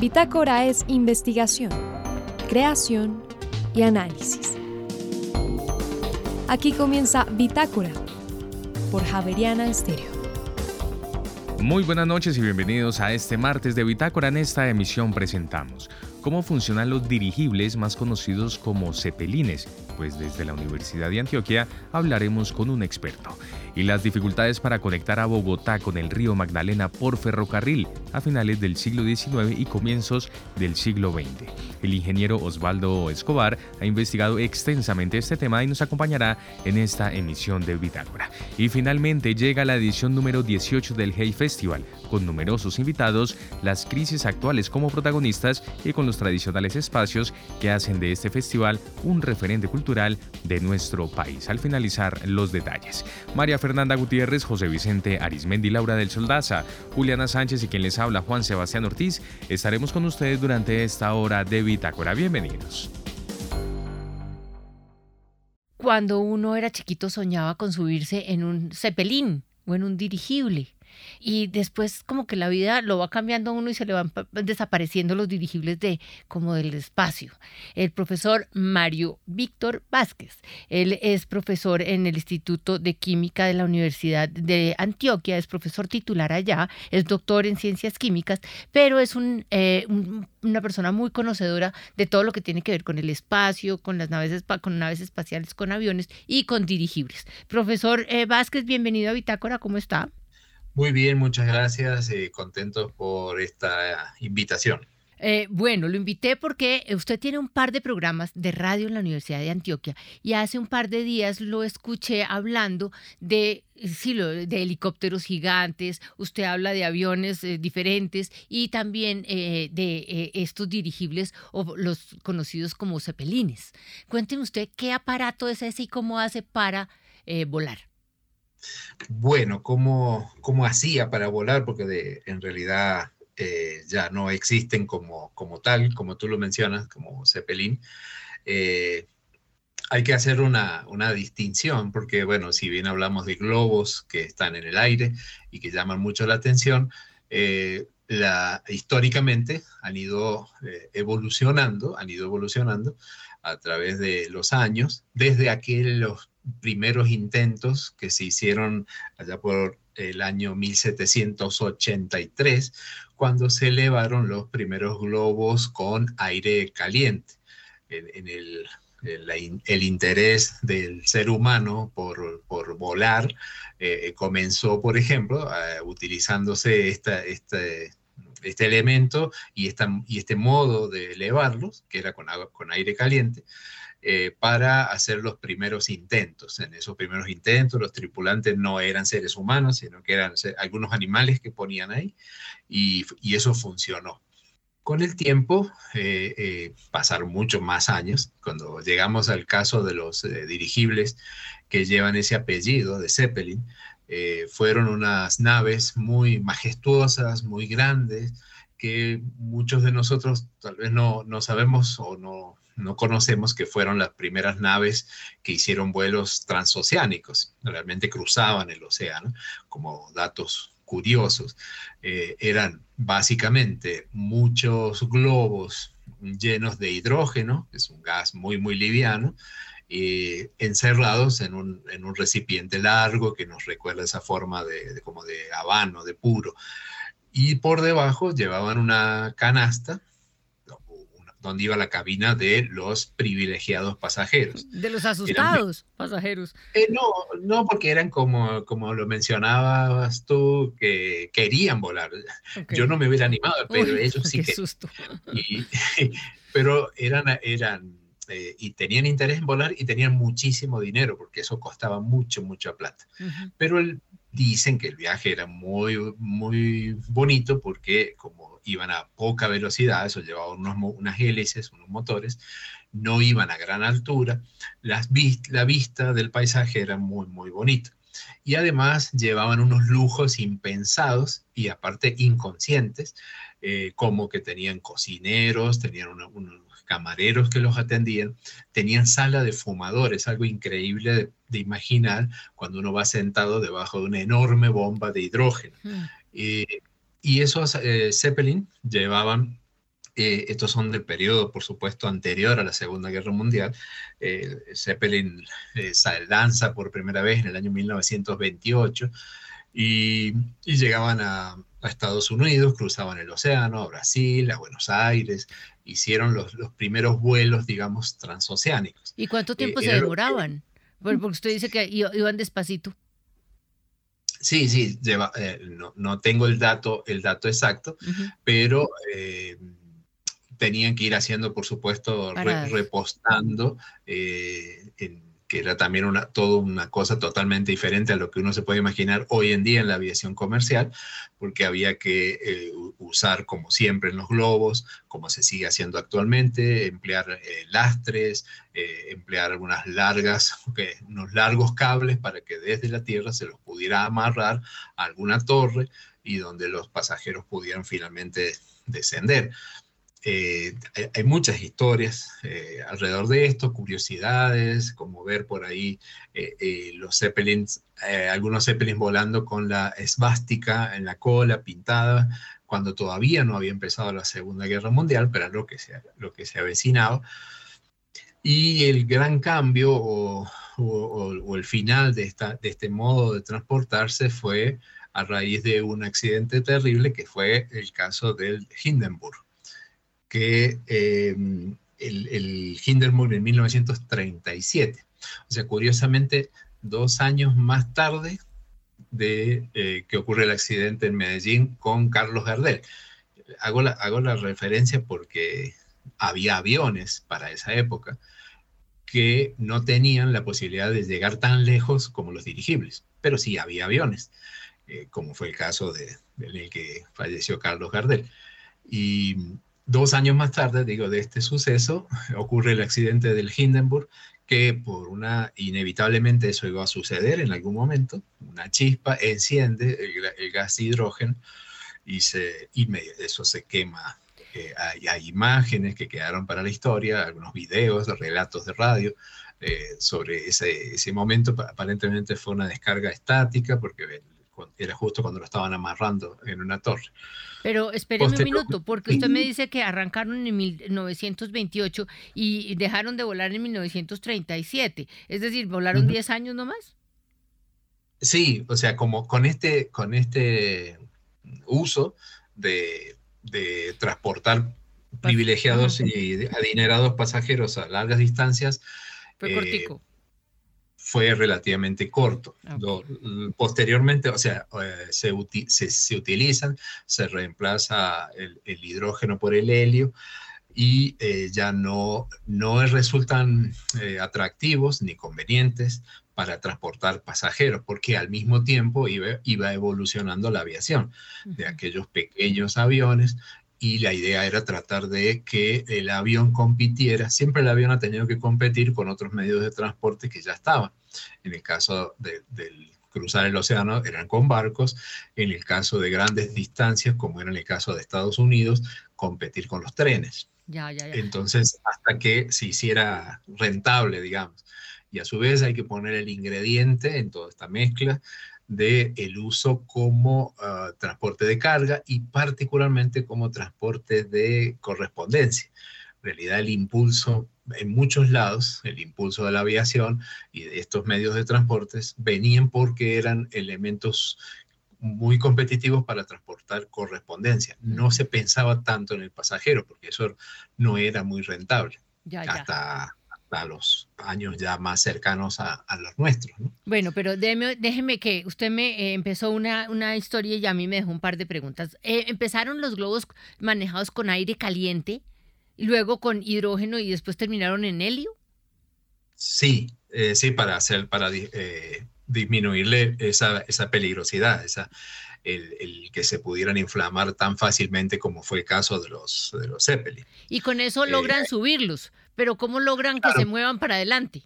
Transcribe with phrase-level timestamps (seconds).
[0.00, 1.70] Bitácora es investigación,
[2.48, 3.20] creación
[3.74, 4.56] y análisis.
[6.46, 7.90] Aquí comienza Bitácora
[8.92, 10.06] por Javeriana Estéreo.
[11.60, 14.28] Muy buenas noches y bienvenidos a este martes de Bitácora.
[14.28, 20.54] En esta emisión presentamos cómo funcionan los dirigibles más conocidos como cepelines, pues desde la
[20.54, 23.36] Universidad de Antioquia hablaremos con un experto
[23.78, 28.58] y las dificultades para conectar a Bogotá con el río Magdalena por ferrocarril a finales
[28.58, 31.48] del siglo XIX y comienzos del siglo XX.
[31.82, 37.64] El ingeniero Osvaldo Escobar ha investigado extensamente este tema y nos acompañará en esta emisión
[37.64, 38.30] de Bitácora.
[38.56, 44.26] Y finalmente llega la edición número 18 del Hey Festival, con numerosos invitados, las crisis
[44.26, 49.68] actuales como protagonistas y con los tradicionales espacios que hacen de este festival un referente
[49.68, 51.48] cultural de nuestro país.
[51.48, 53.04] Al finalizar los detalles,
[53.34, 58.22] María Fernanda Gutiérrez, José Vicente Arismendi, Laura del Soldaza, Juliana Sánchez y quien les habla
[58.22, 62.14] Juan Sebastián Ortiz, estaremos con ustedes durante esta hora de Bitácora.
[62.14, 62.90] Bienvenidos.
[65.76, 70.74] Cuando uno era chiquito soñaba con subirse en un cepelín o en un dirigible
[71.20, 75.14] y después como que la vida lo va cambiando uno y se le van desapareciendo
[75.14, 77.32] los dirigibles de como del espacio.
[77.74, 80.38] El profesor Mario Víctor Vázquez,
[80.68, 85.88] él es profesor en el Instituto de Química de la Universidad de Antioquia, es profesor
[85.88, 88.40] titular allá, es doctor en ciencias químicas,
[88.72, 89.14] pero es
[89.50, 89.86] eh,
[90.42, 93.98] una persona muy conocedora de todo lo que tiene que ver con el espacio, con
[93.98, 97.26] las naves, con naves espaciales, con aviones y con dirigibles.
[97.48, 100.10] Profesor eh, Vázquez, bienvenido a Bitácora, ¿cómo está?
[100.78, 102.08] Muy bien, muchas gracias.
[102.08, 104.86] Eh, contento por esta invitación.
[105.18, 109.00] Eh, bueno, lo invité porque usted tiene un par de programas de radio en la
[109.00, 114.62] Universidad de Antioquia y hace un par de días lo escuché hablando de, sí, de
[114.62, 122.14] helicópteros gigantes, usted habla de aviones eh, diferentes y también de estos dirigibles o los
[122.22, 123.72] conocidos como cepelines.
[124.06, 126.88] Cuénteme usted qué aparato es ese y cómo hace para
[127.48, 127.87] volar.
[129.08, 131.64] Bueno, ¿cómo, cómo hacía para volar?
[131.64, 137.24] Porque en realidad eh, ya no existen como, como tal, como tú lo mencionas, como
[137.24, 137.80] Zeppelin.
[138.44, 139.06] Eh,
[139.90, 144.56] hay que hacer una, una, distinción, porque bueno, si bien hablamos de globos que están
[144.56, 145.12] en el aire
[145.50, 146.90] y que llaman mucho la atención,
[147.30, 147.86] eh,
[148.68, 150.48] históricamente han ido
[150.92, 152.96] evolucionando, han ido evolucionando
[153.42, 156.30] a través de los años, desde aquellos
[156.60, 158.86] primeros intentos que se hicieron
[159.16, 162.72] allá por el año 1783,
[163.16, 167.34] cuando se elevaron los primeros globos con aire caliente.
[167.90, 168.66] En, el,
[169.02, 173.34] el, interés del ser humano por, por volar
[173.78, 175.48] eh, comenzó, por ejemplo,
[175.84, 177.92] utilizándose esta, este,
[178.42, 183.44] este elemento y, esta, y este modo de elevarlos, que era con, con aire caliente,
[184.10, 186.60] eh, para hacer los primeros intentos.
[186.60, 191.40] En esos primeros intentos los tripulantes no eran seres humanos, sino que eran algunos animales
[191.40, 192.14] que ponían ahí
[192.70, 193.04] y,
[193.34, 194.22] eso funcionó.
[194.82, 198.32] Con el tiempo eh, eh, pasaron muchos más años.
[198.42, 201.18] Cuando llegamos al caso de los dirigibles
[201.68, 203.66] que llevan ese apellido de Zeppelin,
[204.50, 208.32] fueron unas naves muy majestuosas, muy grandes,
[208.78, 213.98] que muchos de nosotros tal vez no, no sabemos o no, no conocemos que fueron
[213.98, 215.08] las primeras naves
[215.42, 219.34] que hicieron vuelos transoceánicos, realmente cruzaban el océano,
[219.68, 221.56] como datos curiosos.
[222.02, 229.34] Eh, eran básicamente muchos globos llenos de hidrógeno, es un gas muy, muy liviano,
[229.90, 231.82] eh, encerrados en un,
[232.16, 236.54] recipiente largo que nos recuerda esa forma de, como de habano, de puro.
[237.32, 240.00] Y por debajo llevaban una canasta
[241.48, 244.70] donde iba la cabina de los privilegiados pasajeros.
[244.70, 246.54] De los asustados pasajeros.
[246.74, 247.02] Eh, no,
[247.40, 252.10] no, porque eran como, como lo mencionabas tú, que querían volar.
[252.70, 254.88] Yo no me hubiera animado, pero ellos sí qué susto.
[256.52, 257.98] pero eran, eran
[258.28, 262.76] eh, y tenían interés en volar y tenían muchísimo dinero, porque eso costaba mucho, mucha
[262.76, 263.06] plata.
[263.56, 263.80] Pero
[264.32, 270.20] dicen que el viaje era muy, muy bonito porque como iban a poca velocidad, eso
[270.20, 272.38] llevaba unos, unas hélices, unos motores,
[272.92, 274.42] no iban a gran altura,
[274.82, 275.08] las,
[275.48, 277.90] la vista del paisaje era muy, muy bonita.
[278.44, 283.14] Y además llevaban unos lujos impensados y aparte inconscientes,
[283.60, 288.36] eh, como que tenían cocineros, tenían unos camareros que los atendían,
[288.72, 294.20] tenían sala de fumadores, algo increíble de, imaginar cuando uno va sentado debajo de una
[294.20, 295.76] enorme bomba de hidrógeno.
[295.82, 296.04] Mm.
[296.32, 296.82] Eh,
[297.20, 299.58] y esos eh, Zeppelin llevaban
[300.18, 303.72] eh, estos son del periodo, por supuesto, anterior a la Segunda Guerra Mundial.
[304.18, 305.44] Eh, Zeppelin
[305.76, 305.92] eh,
[306.26, 309.10] lanza por primera vez en el año 1928
[309.72, 310.32] y,
[310.64, 315.46] llegaban a, Estados Unidos, cruzaban el océano, a Brasil, a Buenos Aires,
[315.84, 319.14] hicieron los, los primeros vuelos, digamos, transoceánicos.
[319.16, 320.64] ¿Y cuánto tiempo se demoraban?
[321.00, 322.92] Porque usted dice que iban despacito.
[324.40, 325.32] Sí, sí, lleva,
[325.62, 327.96] no, no, tengo el dato, el dato exacto,
[328.44, 328.88] pero
[330.58, 334.92] tenían que ir haciendo, por supuesto, repostando, eh,
[335.48, 338.78] que era también una, todo una cosa totalmente diferente a lo que uno se puede
[338.78, 340.92] imaginar hoy en día en la aviación comercial,
[341.38, 346.86] porque había que eh, usar, como siempre en los globos, como se sigue haciendo actualmente,
[346.86, 350.56] emplear eh, lastres, emplear algunas largas,
[351.08, 354.60] unos largos cables para que desde la tierra se los pudiera amarrar
[354.96, 355.88] a alguna torre
[356.22, 358.52] y donde los pasajeros pudieran finalmente
[358.86, 359.50] descender.
[360.24, 360.74] Eh,
[361.14, 366.00] hay muchas historias eh, alrededor de esto, curiosidades, como ver por ahí
[366.34, 367.84] eh, los Zeppelins,
[368.30, 372.28] algunos Zeppelins volando con la esvástica en la cola pintada,
[372.66, 376.46] cuando todavía no había empezado la Segunda Guerra Mundial, pero lo que se, lo que
[376.46, 377.22] se avecinaba.
[378.42, 384.30] Y el gran cambio o, o el final de, esta, de este modo de transportarse
[384.30, 384.78] fue
[385.12, 389.47] a raíz de un accidente terrible que fue el caso del Hindenburg
[390.28, 395.04] que em, el, el Hindenburg en 1937.
[395.48, 396.50] O sea, curiosamente,
[396.82, 398.38] dos años más tarde
[399.10, 402.82] de eh, que ocurre el accidente en Medellín con Carlos Gardel.
[403.60, 405.74] Hago la, hago la referencia porque
[406.18, 408.18] había aviones para esa época
[409.06, 413.86] que no tenían la posibilidad de llegar tan lejos como los dirigibles, pero sí había
[413.86, 414.30] aviones,
[414.86, 418.28] eh, como fue el caso de, del que falleció Carlos Gardel.
[418.90, 419.36] Y
[419.88, 422.06] Dos años más tarde, digo, de este suceso,
[422.36, 424.10] ocurre el accidente del Hindenburg,
[424.44, 429.98] que por una, inevitablemente eso iba a suceder en algún momento, una chispa enciende
[430.36, 431.36] el, gas de hidrógeno
[432.04, 432.86] y, se, y
[433.18, 434.20] eso se quema.
[434.52, 439.14] Eh, hay, imágenes que quedaron para la historia, algunos videos, relatos de radio
[439.58, 441.56] eh, sobre ese, ese momento.
[441.66, 444.20] Aparentemente fue una descarga estática porque
[444.76, 447.10] era justo cuando lo estaban amarrando en una torre.
[447.62, 453.24] Pero espéreme un minuto, porque usted me dice que arrancaron en 1928 y dejaron de
[453.24, 455.08] volar en 1937.
[455.28, 456.96] Es decir, ¿volaron 10 años nomás?
[458.20, 460.98] Sí, o sea, como con este, con este
[461.66, 462.14] uso
[462.54, 463.16] de,
[463.98, 464.76] transportar
[465.22, 468.80] privilegiados y adinerados pasajeros a largas distancias.
[469.38, 470.02] Fue cortico
[471.08, 472.54] fue relativamente corto.
[473.56, 476.76] posteriormente, o sea, eh, se, se, utilizan,
[477.06, 480.12] se reemplaza el, hidrógeno por el helio
[480.74, 483.72] y eh, ya no, no resultan
[484.02, 486.02] eh, atractivos ni convenientes
[486.34, 491.10] para transportar pasajeros, porque al mismo tiempo iba, iba evolucionando la aviación,
[491.46, 493.38] de aquellos pequeños aviones
[493.78, 497.30] y la idea era tratar de que el avión compitiera.
[497.30, 500.90] Siempre el avión ha tenido que competir con otros medios de transporte que ya estaban.
[501.44, 504.96] En el caso de, del cruzar el océano eran con barcos,
[505.36, 508.82] en el caso de grandes distancias, como era en el caso de Estados Unidos,
[509.16, 510.50] competir con los trenes.
[510.66, 511.14] Ya, ya, ya.
[511.14, 514.64] Entonces, hasta que se hiciera rentable, digamos.
[515.10, 518.20] Y a su vez hay que poner el ingrediente en toda esta mezcla
[518.68, 525.70] de el uso como ah, transporte de carga y particularmente como transporte de correspondencia.
[526.18, 530.20] En realidad el impulso en muchos lados, el impulso de la aviación
[530.52, 534.38] y de estos medios de transportes venían porque eran elementos
[535.00, 537.76] muy competitivos para transportar correspondencia.
[537.80, 540.36] No se pensaba tanto en el pasajero porque eso
[540.76, 541.98] no era muy rentable.
[542.24, 543.16] Ya, Hasta
[543.50, 546.56] a los años ya más cercanos a, los nuestros.
[546.84, 550.96] Bueno, pero déjeme, que usted me eh, empezó una, una, historia y a mí me
[550.96, 551.96] dejó un par de preguntas.
[552.02, 553.26] Eh, ¿Empezaron los globos
[553.58, 555.22] manejados con aire caliente,
[555.76, 558.36] y luego con hidrógeno y después terminaron en helio?
[559.36, 561.30] Sí, eh, sí, para hacer, para
[562.26, 564.90] disminuirle esa, esa peligrosidad, esa,
[565.44, 569.84] el, que se pudieran inflamar tan fácilmente como fue el caso de los, de los
[569.84, 570.26] Zeppelin.
[570.48, 574.44] Y con eso logran subirlos pero ¿cómo logran que se muevan para adelante?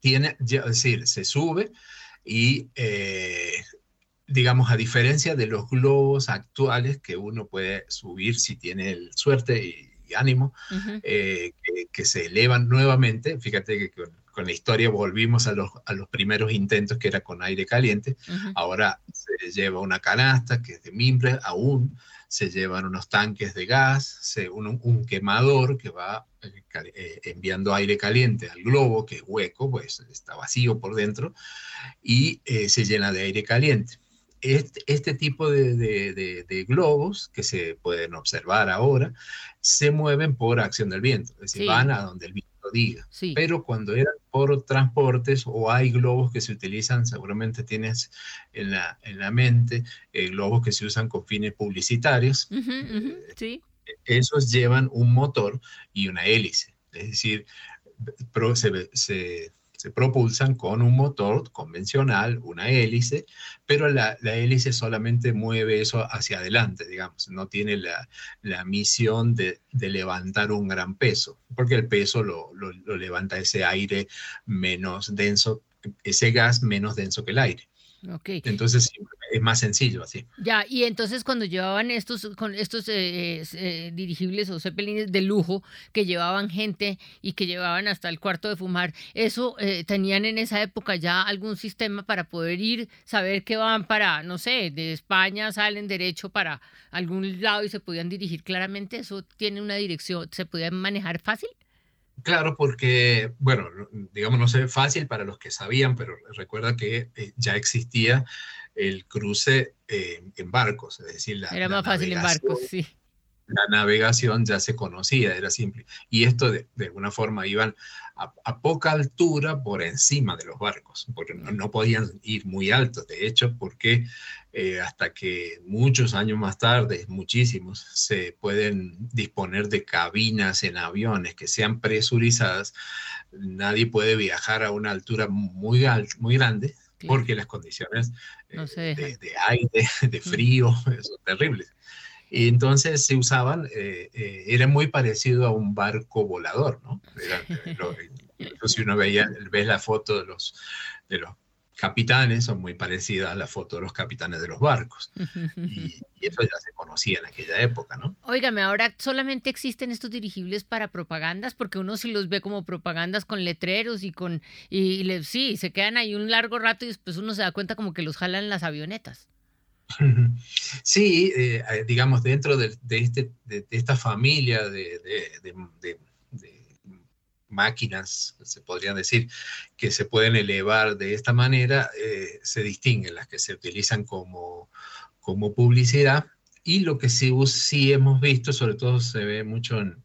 [0.00, 1.70] Tiene, es decir, se sube
[2.24, 3.52] y, eh,
[4.26, 10.14] digamos, a diferencia de los globos actuales que uno puede subir si tiene suerte y,
[10.14, 10.54] ánimo,
[11.04, 11.52] eh,
[11.92, 13.90] que, se elevan nuevamente, fíjate que
[14.32, 18.16] con, la historia volvimos a los, a los, primeros intentos que era con aire caliente,
[18.56, 21.96] ahora se lleva una canasta que es de mimbre aún,
[22.32, 28.48] se llevan unos tanques de gas, un, quemador que va eh, eh, enviando aire caliente
[28.48, 31.34] al globo, que es hueco, pues está vacío por dentro,
[32.02, 33.98] y se llena de aire caliente.
[34.40, 39.12] Este, este tipo de, globos que se pueden observar ahora
[39.60, 43.06] se mueven por acción del viento, es decir, van a donde el viento diga.
[43.34, 48.10] Pero cuando eran por transportes o hay globos que se utilizan, seguramente tienes
[48.52, 52.48] en la, en la mente eh, globos que se usan con fines publicitarios.
[53.86, 55.60] Eh, esos llevan un motor
[55.92, 57.46] y una hélice, es decir,
[58.54, 59.52] se, se
[59.82, 63.26] se propulsan con un motor convencional, una hélice,
[63.66, 70.52] pero la, hélice solamente mueve eso hacia adelante, digamos, no tiene la, misión de, levantar
[70.52, 72.52] un gran peso, porque el peso lo
[72.96, 74.06] levanta ese aire
[74.46, 75.64] menos denso,
[76.04, 77.68] ese gas menos denso que el aire.
[78.44, 78.90] Entonces
[79.32, 80.26] es más sencillo así.
[80.38, 85.62] Ya, y entonces cuando llevaban estos, con estos eh, eh, dirigibles o zeppelines de lujo
[85.92, 90.38] que llevaban gente y que llevaban hasta el cuarto de fumar, ¿eso eh, tenían en
[90.38, 94.92] esa época ya algún sistema para poder ir, saber que van para, no sé, de
[94.92, 98.98] España salen derecho para algún lado y se podían dirigir claramente?
[98.98, 101.48] ¿Eso tiene una dirección, se podía manejar fácil?
[102.22, 103.68] Claro, porque, bueno,
[104.12, 108.24] digamos, no sé, fácil para los que sabían, pero recuerda que eh, ya existía
[108.74, 111.48] el cruce eh, en barcos, es decir, la...
[111.48, 112.86] Era más fácil en barcos, sí.
[113.46, 115.84] La navegación ya se conocía, era simple.
[116.08, 117.74] Y esto de, de alguna forma iban
[118.44, 123.26] a, poca altura por encima de los barcos, porque no, podían ir muy altos, de
[123.26, 124.06] hecho, porque
[124.52, 131.34] eh, hasta que muchos años más tarde, muchísimos, se pueden disponer de cabinas en aviones
[131.34, 132.74] que sean presurizadas,
[133.32, 135.86] nadie puede viajar a una altura muy,
[136.18, 136.74] muy grande
[137.06, 138.12] porque las condiciones
[138.48, 141.72] eh, de, de, aire, de frío, son terribles.
[142.30, 147.02] Y entonces se usaban, eh, eh, era muy parecido a un barco volador, ¿no?
[148.66, 150.54] si uno veía, ve la foto de los,
[151.10, 151.34] de los
[151.76, 155.12] capitanes, son muy parecidas a la foto de los capitanes de los barcos.
[155.56, 158.14] Y, eso ya se conocía en aquella época, ¿no?
[158.22, 163.24] Óigame, ahora solamente existen estos dirigibles para propagandas, porque uno sí los ve como propagandas
[163.24, 167.34] con letreros y con, y, sí, se quedan ahí un largo rato y después uno
[167.34, 169.28] se da cuenta como que los jalan las avionetas.
[170.84, 175.00] Sí, eh, eh, digamos, dentro de, este, de, esta familia de,
[177.52, 179.28] máquinas, se podría decir,
[179.76, 184.70] que se pueden elevar de esta manera, eh, se distinguen las que se utilizan como,
[185.20, 186.26] como publicidad
[186.64, 189.98] y lo que sí, sí, hemos visto, sobre todo se ve mucho en,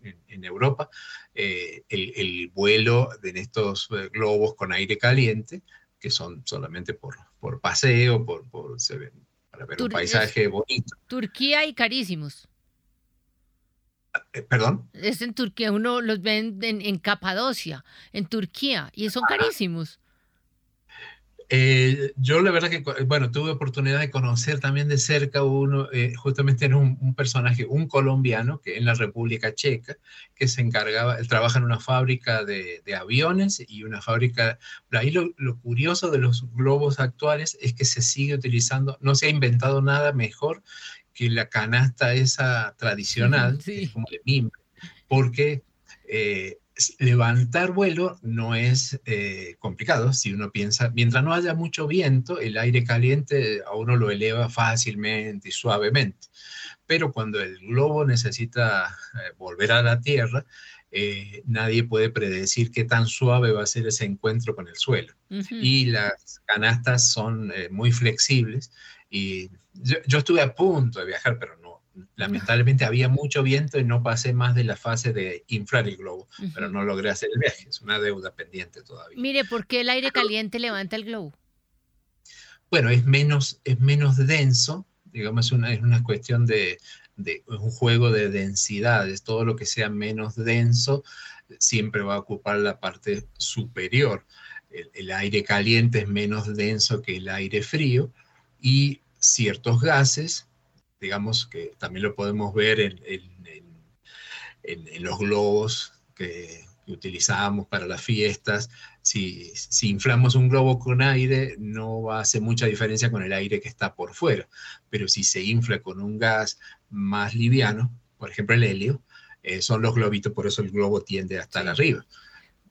[0.44, 0.90] Europa,
[1.34, 5.64] el, vuelo de estos globos con aire caliente,
[6.00, 10.96] que son solamente por, por paseo, por, por se ven para ver un paisaje bonito.
[11.08, 12.48] Turquía y carísimos.
[14.34, 14.90] Eh, ¿Perdón?
[14.94, 17.84] Es en Turquía, uno los ve en, Capadocia,
[18.14, 20.00] en Turquía, y son carísimos.
[21.50, 26.14] Eh, yo la verdad que, bueno, tuve oportunidad de conocer también de cerca uno, eh,
[26.14, 29.96] justamente era un, personaje, un colombiano que en la República Checa,
[30.36, 34.60] que se encargaba, él trabaja en una fábrica de, aviones y una fábrica,
[34.92, 39.30] ahí lo, curioso de los globos actuales es que se sigue utilizando, no se ha
[39.30, 40.64] inventado nada mejor
[41.18, 43.60] que la canasta esa tradicional,
[43.92, 44.62] como de mimbre,
[45.08, 45.64] porque...
[46.08, 46.58] Eh,
[47.00, 52.58] levantar vuelo no es eh, complicado si uno piensa, mientras no haya mucho viento, el
[52.58, 56.28] aire caliente a uno lo eleva fácilmente y suavemente.
[56.86, 60.46] Pero cuando el globo necesita eh, volver a la Tierra,
[60.92, 65.14] eh, nadie puede predecir qué tan suave va a ser ese encuentro con el suelo.
[65.50, 68.72] Y las canastas son muy flexibles.
[69.10, 69.50] Y
[69.82, 71.68] yo, yo, estuve a punto de viajar, pero no
[72.16, 76.28] lamentablemente había mucho viento y no pasé más de la fase de inflar el globo,
[76.54, 77.68] pero no logré hacer el viaje.
[77.70, 79.18] Es una deuda pendiente todavía.
[79.20, 81.34] Mire, ¿por qué el aire caliente levanta el globo?
[82.70, 86.80] Bueno, es menos, es menos denso, digamos, una, es una cuestión de,
[87.48, 89.24] un juego de densidades.
[89.24, 91.04] Todo lo que sea menos denso
[91.60, 94.26] siempre va a ocupar la parte superior.
[94.70, 98.12] el aire caliente es menos denso que el aire frío
[98.60, 99.02] y
[99.34, 100.48] ciertos gases
[101.00, 103.00] digamos que también lo podemos ver en,
[105.04, 108.70] los globos que, utilizamos para las fiestas.
[109.02, 113.60] Si, inflamos un globo con aire, no va a hacer mucha diferencia con el aire
[113.60, 114.48] que está por fuera,
[114.90, 119.02] pero si se infla con un gas más liviano, por ejemplo el helio,
[119.44, 122.06] eh, son los globitos, por eso el globo tiende a estar arriba.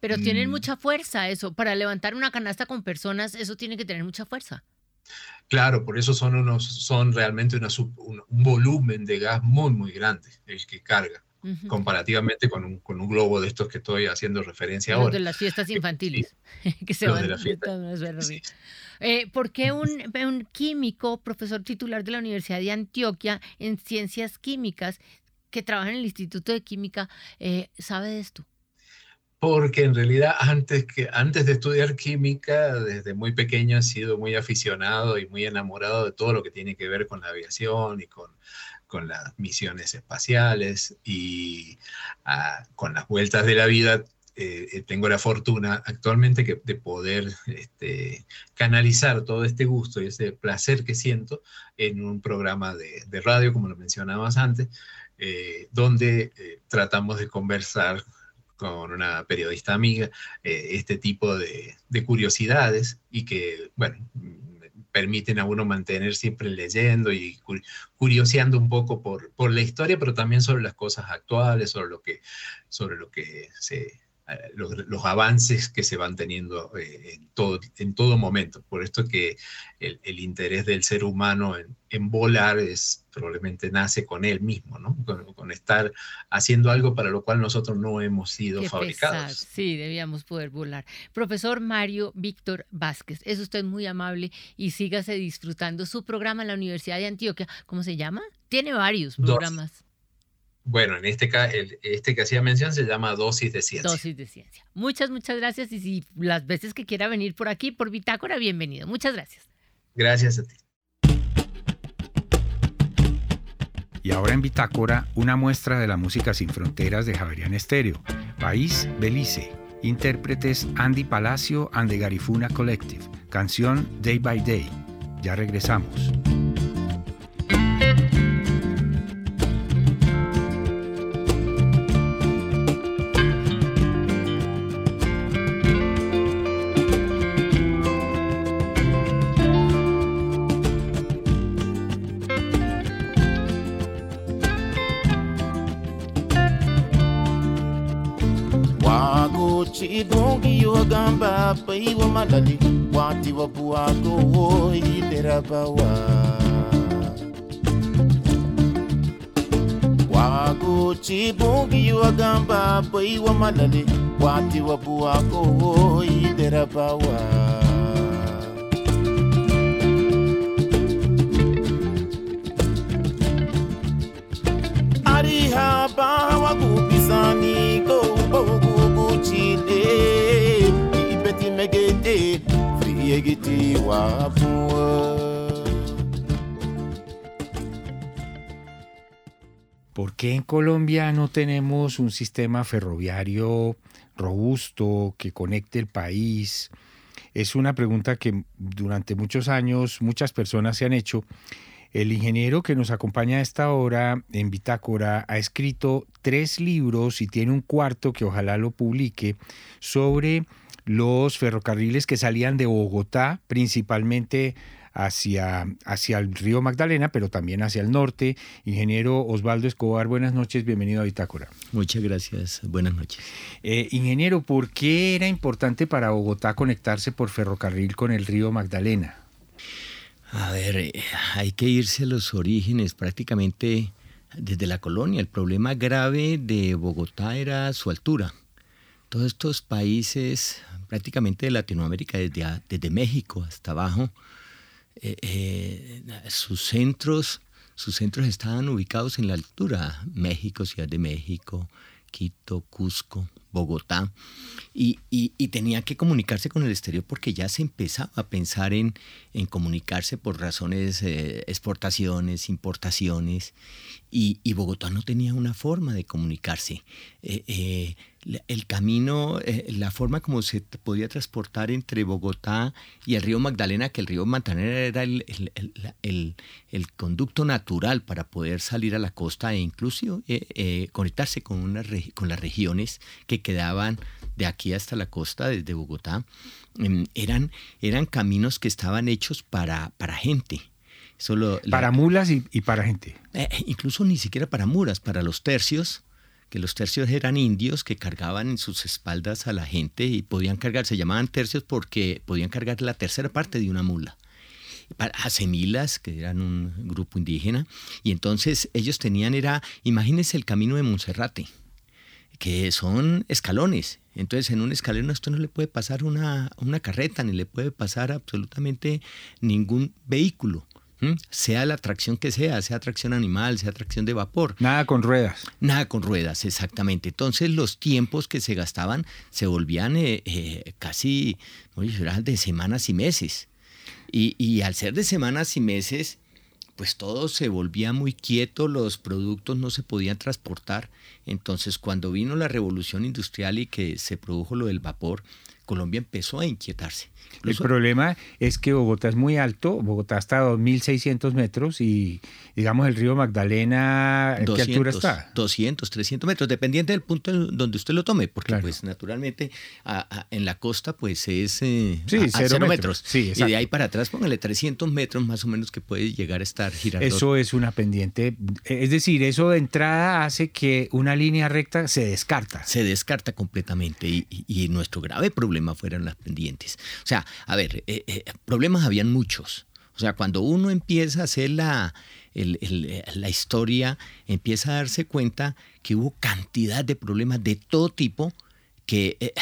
[0.00, 0.50] Pero tienen mm.
[0.50, 1.52] mucha fuerza eso.
[1.52, 4.64] Para levantar una canasta con personas, eso tiene que tener mucha fuerza.
[5.48, 10.66] Claro, por eso son, unos, son realmente un, volumen de gas muy, muy grande el
[10.66, 11.22] que carga,
[11.68, 15.12] comparativamente con un, con un, globo de estos que estoy haciendo referencia ahora.
[15.12, 16.34] de las fiestas infantiles,
[16.86, 17.78] que se van de la fiesta.
[18.98, 24.38] Eh, ¿Por qué un, un, químico, profesor titular de la Universidad de Antioquia en ciencias
[24.38, 24.98] químicas,
[25.50, 27.08] que trabaja en el Instituto de Química,
[27.38, 28.44] eh, sabe de esto?
[29.38, 34.34] Porque en realidad antes, que, antes de estudiar química, desde muy pequeño he sido muy
[34.34, 38.06] aficionado y muy enamorado de todo lo que tiene que ver con la aviación y
[38.06, 38.30] con,
[38.86, 41.78] con las misiones espaciales y
[42.24, 44.04] ah, con las vueltas de la vida.
[44.38, 50.32] Eh, eh, tengo la fortuna actualmente de poder este, canalizar todo este gusto y ese
[50.32, 51.42] placer que siento
[51.78, 54.68] en un programa de, de radio, como lo mencionabas antes,
[55.16, 58.04] eh, donde tratamos de conversar
[58.56, 60.10] con una periodista amiga
[60.42, 63.98] eh, este tipo de, curiosidades y que, bueno,
[64.92, 67.38] permiten a uno mantener siempre leyendo y
[67.96, 72.00] curioseando un poco por, por la historia, pero también sobre las cosas actuales, sobre lo
[72.00, 72.20] que,
[72.68, 74.05] sobre lo que se,
[74.54, 78.62] los, avances que se van teniendo eh, en, todo, en todo momento.
[78.68, 79.36] Por esto que
[79.78, 81.54] el, interés del ser humano
[81.90, 84.96] en, volar es, probablemente nace con él mismo, ¿no?
[85.34, 85.92] Con, estar
[86.28, 89.36] haciendo algo para lo cual nosotros no hemos sido fabricados.
[89.36, 90.84] Sí, debíamos poder volar.
[91.12, 96.54] Profesor Mario Víctor Vázquez, es usted muy amable y sígase disfrutando su programa en la
[96.54, 97.46] Universidad de Antioquia.
[97.64, 98.22] ¿Cómo se llama?
[98.48, 99.85] Tiene varios programas.
[100.68, 101.30] Bueno, en este,
[101.82, 103.88] este que hacía mención se llama dosis de ciencia.
[103.88, 104.64] Dosis de ciencia.
[104.74, 105.70] Muchas, muchas gracias.
[105.70, 108.88] Y si las veces que quiera venir por aquí, por Bitácora, bienvenido.
[108.88, 109.48] Muchas gracias.
[109.94, 110.56] Gracias a ti.
[114.02, 118.02] Y ahora en Bitácora, una muestra de la música sin fronteras de Javerian Estéreo.
[118.40, 119.52] País Belice.
[119.82, 123.04] Intérpretes Andy Palacio and the Garifuna Collective.
[123.30, 124.68] Canción Day by Day.
[125.22, 126.12] Ya regresamos.
[152.28, 152.58] ndani
[152.94, 155.86] wati wabuwako wago
[160.14, 163.86] wakuchibugi wagamba boi wamalale
[164.20, 167.20] wati idera woilerabawa
[189.92, 193.76] ¿Por qué en Colombia no tenemos un sistema ferroviario
[194.16, 196.70] robusto que conecte el país?
[197.32, 201.24] Es una pregunta que durante muchos años muchas personas se han hecho.
[201.92, 207.28] El ingeniero que nos acompaña a esta hora en Bitácora ha escrito tres libros y
[207.28, 209.36] tiene un cuarto que ojalá lo publique
[209.78, 210.44] sobre
[210.86, 214.54] los ferrocarriles que salían de Bogotá, principalmente
[214.94, 218.36] hacia, hacia el río Magdalena, pero también hacia el norte.
[218.64, 221.48] Ingeniero Osvaldo Escobar, buenas noches, bienvenido a Bitácora.
[221.72, 223.22] Muchas gracias, buenas noches.
[223.62, 229.16] Eh, ingeniero, ¿por qué era importante para Bogotá conectarse por ferrocarril con el río Magdalena?
[230.32, 230.92] A ver, eh,
[231.34, 233.92] hay que irse a los orígenes prácticamente
[234.36, 235.20] desde la colonia.
[235.20, 238.32] El problema grave de Bogotá era su altura.
[239.08, 244.10] Todos estos países prácticamente de Latinoamérica, desde, desde México hasta abajo,
[244.96, 247.40] eh, eh, sus centros
[247.76, 251.68] sus centros estaban ubicados en la altura, México, Ciudad de México,
[252.10, 254.10] Quito, Cusco, Bogotá,
[254.72, 254.98] y,
[255.48, 258.94] tenía que comunicarse con el exterior porque ya se empezaba a pensar en,
[259.34, 263.52] en comunicarse por razones, eh, exportaciones, importaciones,
[264.10, 266.82] y, Bogotá no tenía una forma de comunicarse
[268.48, 273.90] el camino, eh, la forma como se podía transportar entre Bogotá y el río Magdalena,
[273.90, 276.34] que el río Magdalena era el,
[276.96, 281.82] conducto natural para poder salir a la costa e incluso eh, eh, conectarse con, una,
[282.14, 283.98] con las regiones que quedaban
[284.36, 286.24] de aquí hasta la costa, desde Bogotá,
[286.78, 290.60] em, eran, eran caminos que estaban hechos para, para gente.
[291.18, 293.16] Solo para mulas y, y para gente.
[293.66, 296.02] incluso ni siquiera para mulas, para los tercios
[296.48, 300.56] que los tercios eran indios que cargaban en sus espaldas a la gente y podían
[300.56, 304.16] cargar, se llamaban tercios porque podían cargar la tercera parte de una mula.
[304.98, 307.66] a Semilas, que eran un grupo indígena,
[308.04, 311.48] y entonces ellos tenían, era, imagínense el camino de Monserrate,
[312.38, 313.98] que son escalones.
[314.14, 317.46] Entonces en un escalón a esto no le puede pasar una, una carreta, ni le
[317.46, 319.00] puede pasar absolutamente
[319.40, 320.66] ningún vehículo.
[321.30, 324.56] Sea la atracción que sea, sea tracción animal, sea tracción de vapor.
[324.58, 325.44] Nada con ruedas.
[325.60, 327.10] Nada con ruedas, exactamente.
[327.10, 331.38] Entonces los tiempos que se gastaban se volvían eh, eh, casi
[331.76, 333.48] de semanas y meses.
[334.10, 336.18] Y, y, al ser de semanas y meses,
[336.76, 340.88] pues todo se volvía muy quieto, los productos no se podían transportar.
[341.26, 345.22] Entonces cuando vino la revolución industrial y que se produjo lo del vapor,
[345.64, 347.08] Colombia empezó a inquietarse.
[347.44, 352.20] El problema es que Bogotá es muy alto, Bogotá está a 2.600 metros y
[352.54, 355.30] digamos el río Magdalena, ¿qué altura está?
[355.34, 359.50] 200, 300 metros, dependiente del punto en donde usted lo tome, porque pues naturalmente
[360.30, 362.00] en la costa pues es eh,
[362.32, 363.04] a, cero, metros.
[363.14, 366.42] y de ahí para atrás póngale 300 metros más o menos que puede llegar a
[366.42, 367.06] estar girando.
[367.06, 372.04] Eso es una pendiente, es decir, eso de entrada hace que una línea recta se
[372.04, 372.64] descarta.
[372.64, 376.78] Se descarta completamente y, y nuestro grave problema fueron las pendientes.
[377.04, 377.15] O sea,
[377.46, 379.66] a ver, eh, eh, problemas habían muchos.
[379.94, 381.94] O sea, cuando uno empieza a hacer la,
[382.34, 388.32] la historia, empieza a darse cuenta que hubo cantidad de problemas de todo tipo
[388.86, 389.32] que, eh,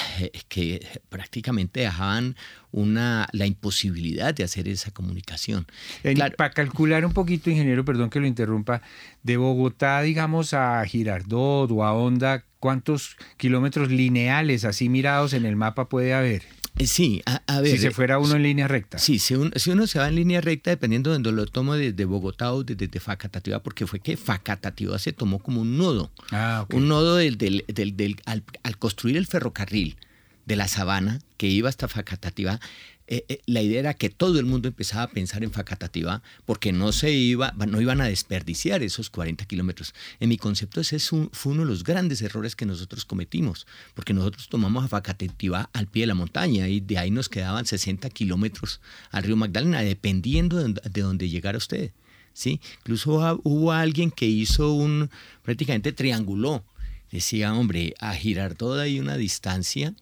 [0.48, 2.34] que prácticamente dejaban
[2.72, 5.66] una, la imposibilidad de hacer esa comunicación.
[6.37, 8.82] Para calcular un poquito, ingeniero, perdón que lo interrumpa,
[9.22, 15.56] de Bogotá, digamos, a Girardot o a Honda, ¿cuántos kilómetros lineales así mirados en el
[15.56, 16.42] mapa puede haber?
[16.76, 17.70] Eh, sí, a, ver.
[17.70, 18.98] Si se fuera uno en línea recta.
[18.98, 21.74] Sí, si uno, si uno se va en línea recta, dependiendo de donde lo tomo
[21.74, 26.10] desde Bogotá o desde, Facatativa, porque fue que Facatativa se tomó como un nodo.
[26.32, 29.96] Ah, Un nodo del, del, del, al, al, construir el ferrocarril
[30.46, 32.60] de la sabana que iba hasta Facatativa,
[33.06, 36.72] eh, eh, la idea era que todo el mundo empezaba a pensar en Facatativá porque
[36.72, 39.94] no se iba, no iban a desperdiciar esos 40 kilómetros.
[40.20, 44.48] En mi concepto ese fue uno de los grandes errores que nosotros cometimos, porque nosotros
[44.48, 48.80] tomamos a Facatativá al pie de la montaña y de ahí nos quedaban 60 kilómetros
[49.10, 51.92] al río Magdalena, dependiendo de, de donde llegara usted.
[52.32, 52.60] ¿sí?
[52.80, 55.10] Incluso hubo alguien que hizo un,
[55.42, 56.64] prácticamente trianguló.
[57.10, 59.94] Decía, hombre, a girar toda hay una distancia,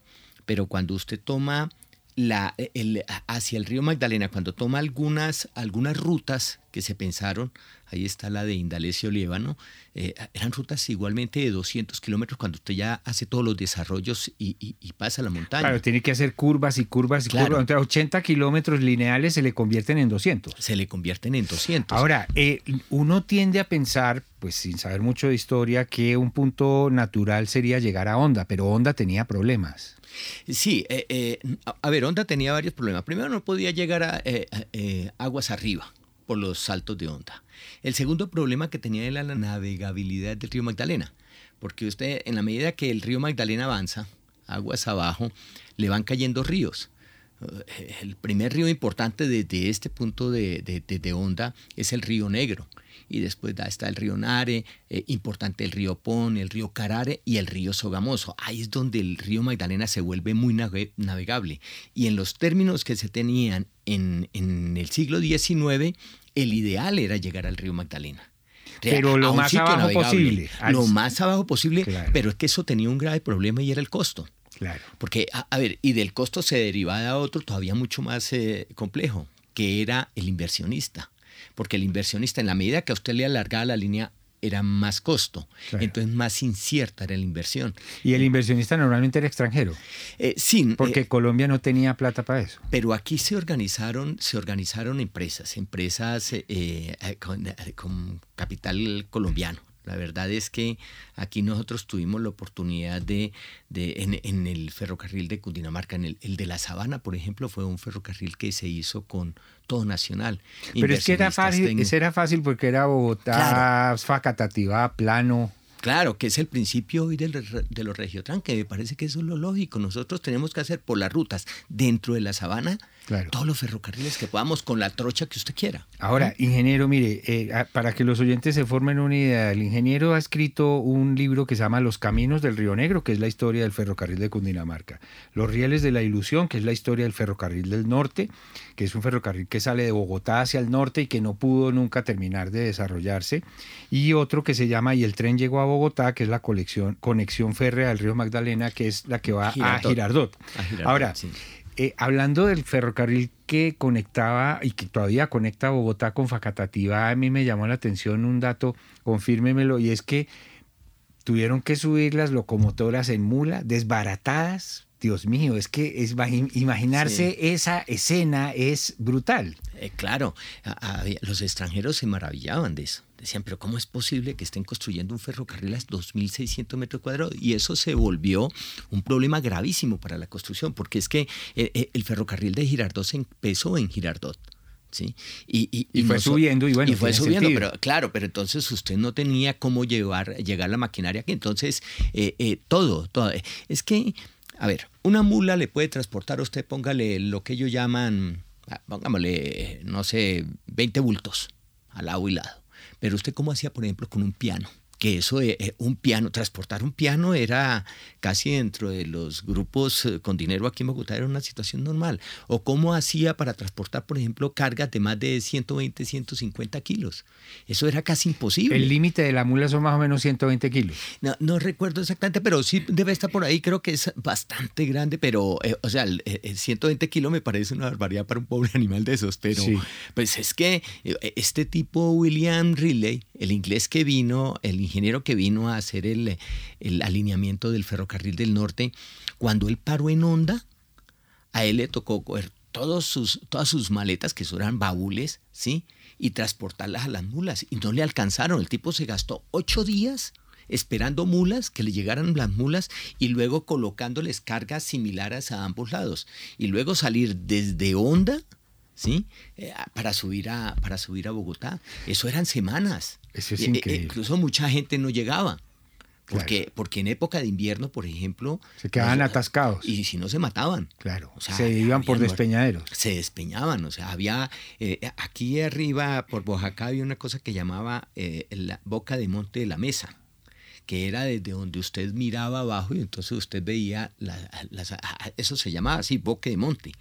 [0.45, 1.69] pero cuando usted toma
[2.15, 7.51] la, el, hacia el río Magdalena, cuando toma algunas, algunas rutas que se pensaron,
[7.85, 9.57] ahí está la de Indalecio Liébano,
[9.93, 14.73] eh, eran rutas igualmente de 200 kilómetros cuando usted ya hace todos los desarrollos y,
[14.97, 15.61] pasa la montaña.
[15.61, 17.59] Claro, tiene que hacer curvas y curvas y curvas.
[17.59, 20.55] Entre 80 kilómetros lineales se le convierten en 200.
[20.57, 21.95] Se le convierten en 200.
[21.95, 26.89] Ahora, eh, uno tiende a pensar, pues sin saber mucho de historia, que un punto
[26.91, 29.97] natural sería llegar a Honda, pero Honda tenía problemas.
[30.47, 31.39] Sí, eh, eh,
[31.81, 33.03] a ver, Honda tenía varios problemas.
[33.03, 34.23] Primero, no podía llegar a
[35.19, 35.93] aguas arriba
[36.25, 37.43] por los saltos de Honda.
[37.81, 41.13] El segundo problema que tenía era la navegabilidad del río Magdalena,
[41.59, 44.07] porque usted, en la medida que el río Magdalena avanza,
[44.47, 45.31] aguas abajo,
[45.77, 46.89] le van cayendo ríos.
[48.01, 52.67] El primer río importante desde este punto de, de, de Honda es el río Negro
[53.13, 57.37] y después está el río Nare, eh, importante el río Pon, el río Carare y
[57.37, 58.35] el río Sogamoso.
[58.39, 61.61] Ahí es donde el río Magdalena se vuelve muy navegable.
[61.93, 65.95] Y en los términos que se tenían en, el siglo XIX,
[66.33, 68.31] el ideal era llegar al río Magdalena.
[68.81, 70.49] Pero lo más abajo posible.
[70.71, 73.91] Lo más abajo posible, pero es que eso tenía un grave problema y era el
[73.91, 74.27] costo.
[74.57, 74.81] Claro.
[74.97, 79.83] Porque, a, ver, y del costo se derivaba otro todavía mucho más eh, complejo, que
[79.83, 81.11] era el inversionista
[81.55, 84.11] porque el inversionista, en la medida que a usted le alargaba la línea,
[84.43, 87.73] era más costo, entonces más incierta era la inversión.
[88.03, 89.73] ¿Y el inversionista normalmente era extranjero?
[90.19, 90.75] Eh, sí.
[90.77, 92.59] Porque eh, Colombia no tenía plata para eso.
[92.69, 96.97] Pero aquí se organizaron, se organizaron empresas, empresas eh,
[97.75, 99.61] con, capital colombiano.
[99.85, 100.77] La verdad es que
[101.15, 103.33] aquí nosotros tuvimos la oportunidad de,
[103.73, 108.37] en, el ferrocarril de Cundinamarca, en el, de la Sabana, por ejemplo, fue un ferrocarril
[108.37, 109.35] que se hizo con
[109.67, 110.39] todo nacional.
[110.73, 115.51] Pero es que era fácil, era fácil porque era Bogotá, facatativa, plano.
[115.81, 117.27] Claro, que es el principio hoy de,
[117.69, 119.79] de los regiotran, que me parece que eso es lo lógico.
[119.79, 122.77] Nosotros tenemos que hacer por las rutas dentro de la sabana
[123.31, 125.85] todos los ferrocarriles que podamos con la trocha que usted quiera.
[125.99, 130.17] Ahora, ingeniero, mire, eh, para que los oyentes se formen una idea, el ingeniero ha
[130.17, 133.63] escrito un libro que se llama Los Caminos del Río Negro, que es la historia
[133.63, 134.99] del ferrocarril de Cundinamarca.
[135.33, 138.29] Los Rieles de la Ilusión, que es la historia del ferrocarril del norte,
[138.75, 141.71] que es un ferrocarril que sale de Bogotá hacia el norte y que no pudo
[141.71, 143.43] nunca terminar de desarrollarse.
[143.91, 146.97] Y otro que se llama Y el tren llegó a Bogotá, que es la conexión,
[146.99, 150.35] conexión férrea del río Magdalena, que es la que va a Girardot.
[150.85, 151.13] Ahora,
[151.77, 157.29] eh, hablando del ferrocarril que conectaba y que todavía conecta Bogotá con Facatativá, a mí
[157.29, 160.27] me llamó la atención un dato, confírmemelo, y es que
[161.23, 164.87] tuvieron que subir las locomotoras en mula, desbaratadas.
[164.99, 166.15] Dios mío, es que es,
[166.53, 169.57] imaginarse esa escena es brutal.
[169.75, 170.33] Eh, claro,
[171.21, 173.03] los extranjeros se maravillaban de eso.
[173.23, 177.33] Decían, pero ¿cómo es posible que estén construyendo un ferrocarril a 2.600 metros cuadrados?
[177.39, 178.51] Y eso se volvió
[178.89, 181.21] un problema gravísimo para la construcción, porque es que
[181.55, 184.37] eh, eh, el ferrocarril de Girardot se empezó en Girardot.
[184.91, 185.15] ¿Sí?
[185.47, 186.91] Y, fue subiendo y bueno.
[186.91, 191.21] Y fue subiendo, pero claro, pero entonces usted no tenía cómo llevar, llegar la maquinaria
[191.21, 191.31] aquí.
[191.31, 191.81] Entonces,
[192.11, 193.31] eh, todo, todo.
[193.69, 194.13] Es que,
[194.57, 198.81] a ver, una mula le puede transportar a usted, póngale lo que ellos llaman, ah,
[198.85, 201.47] pongámosle, no sé, 20 bultos
[201.89, 202.62] al lado y lado.
[202.99, 204.69] Pero usted cómo hacía, por ejemplo, con un piano
[205.03, 207.83] que eso, eh, eh, un piano, transportar un piano era
[208.21, 212.21] casi dentro de los grupos eh, con dinero aquí en Bogotá, era una situación normal.
[212.47, 217.25] O cómo hacía para transportar, por ejemplo, cargas de más de 120, 150 kilos.
[217.67, 218.77] Eso era casi imposible.
[218.77, 220.95] El límite de la mula son más o menos 120 kilos.
[221.19, 223.59] No, no recuerdo exactamente, pero sí debe estar por ahí.
[223.59, 226.23] Creo que es bastante grande, pero, o sea, el,
[226.55, 229.35] 120 kilos me parece una barbaridad para un pobre animal de esos.
[229.35, 229.65] Pero,
[230.13, 230.81] pues es que
[231.35, 234.92] este tipo, William Riley, el inglés que vino, el ingeniero
[235.23, 236.37] que vino a hacer el,
[237.01, 238.91] alineamiento del ferrocarril del norte,
[239.37, 240.65] cuando él paró en Honda,
[241.51, 245.85] a él le tocó coger todos sus, todas sus maletas, que eran baúles, ¿sí?
[246.17, 247.65] Y transportarlas a las mulas.
[247.69, 248.59] Y no le alcanzaron.
[248.59, 250.33] El tipo se gastó ocho días
[250.69, 256.27] esperando mulas, que le llegaran las mulas y luego colocándoles cargas similares a ambos lados.
[256.57, 258.39] Y luego salir desde Honda,
[258.95, 259.25] ¿sí?
[259.57, 261.79] Eh, para, subir a, para subir a Bogotá.
[262.07, 263.19] Eso eran semanas.
[263.33, 264.05] Eso es eh, eh, increíble.
[264.05, 265.59] incluso mucha gente no llegaba.
[266.25, 268.61] Porque, porque en época de invierno, por ejemplo...
[268.77, 269.83] Se quedaban atascados.
[269.85, 270.87] Y si no, se mataban.
[270.97, 272.83] Claro, se iban por despeñaderos.
[272.91, 274.49] Se despeñaban, o sea, había...
[275.17, 278.07] aquí arriba, por Oaxaca, había una cosa que llamaba
[278.49, 280.17] la boca de monte de la mesa
[280.85, 284.11] que era desde donde usted miraba abajo y entonces usted veía,
[285.37, 286.91] eso se llamaba así, boque de monte.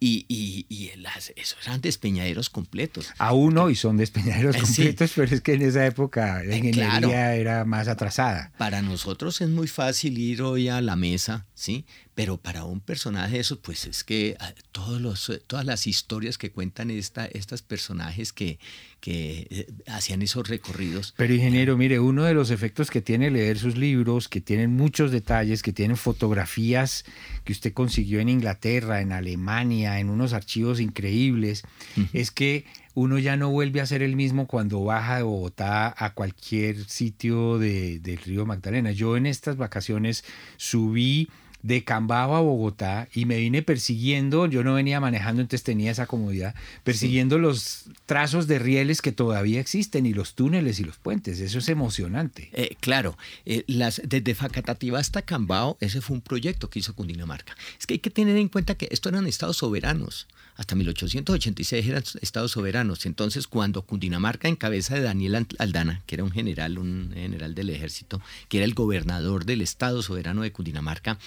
[0.00, 3.08] Y, y, y las, esos eran despeñaderos completos.
[3.18, 7.34] Aún hoy son despeñaderos eh, completos, pero es que en esa época la eh, ingeniería
[7.34, 8.52] era más atrasada.
[8.58, 11.84] Para nosotros es muy fácil ir hoy a la mesa, ¿sí?
[12.14, 15.86] Pero para un personaje de esos, pues es que ah, todos los, eh, todas las
[15.88, 18.60] historias que cuentan esta, estos personajes que,
[19.00, 21.14] que eh, hacían esos recorridos.
[21.16, 25.10] Pero ingeniero, mire, uno de los efectos que tiene leer sus libros, que tienen muchos
[25.10, 27.04] detalles, que tienen fotografías
[27.44, 31.64] que usted consiguió en Inglaterra, en Alemania, en unos archivos increíbles,
[32.12, 36.14] es que uno ya no vuelve a ser el mismo cuando baja de Bogotá a
[36.14, 38.92] cualquier sitio de, del río Magdalena.
[38.92, 40.24] Yo en estas vacaciones
[40.56, 41.28] subí
[41.62, 46.06] de Cambao a Bogotá y me vine persiguiendo, yo no venía manejando, entonces tenía esa
[46.06, 51.40] comodidad, persiguiendo los trazos de rieles que todavía existen y los túneles y los puentes.
[51.40, 52.50] Eso es emocionante.
[52.52, 57.56] Eh, claro, eh, las, desde Facatativa hasta Cambao, ese fue un proyecto que hizo Cundinamarca.
[57.78, 62.02] Es que hay que tener en cuenta que estos eran estados soberanos hasta 1886 eran
[62.20, 63.06] estados soberanos.
[63.06, 67.70] Entonces, cuando Cundinamarca, en cabeza de Daniel Aldana, que era un general, un general del
[67.70, 71.20] ejército, que era el gobernador del estado soberano de Cundinamarca,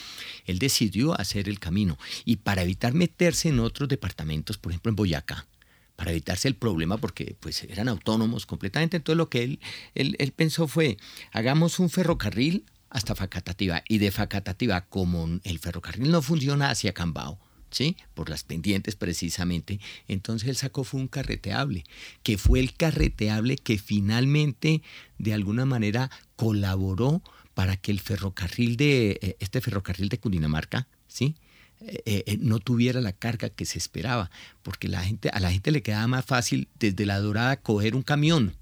[0.44, 1.98] él decidió hacer el camino.
[2.26, 5.46] Y para evitar meterse en otros departamentos, por ejemplo en Boyacá,
[5.96, 8.98] para evitarse el problema porque pues eran autónomos completamente.
[8.98, 9.60] Entonces lo que él,
[9.94, 10.98] él, él pensó fue,
[11.32, 17.38] hagamos un ferrocarril hasta Facatativa y de Facatativa, como el ferrocarril no funciona hacia Cambao,
[17.72, 17.96] ¿sí?
[18.14, 19.80] Por las pendientes precisamente.
[20.06, 21.84] Entonces él sacó fue un carreteable,
[22.22, 24.82] que fue el carreteable que finalmente
[25.18, 27.22] de alguna manera colaboró
[27.54, 31.34] para que el ferrocarril de eh, este ferrocarril de Cundinamarca, ¿sí?
[31.80, 34.30] Eh, eh, no tuviera la carga que se esperaba,
[34.62, 38.02] porque la gente, a la gente le quedaba más fácil desde la Dorada coger un
[38.02, 38.54] camión,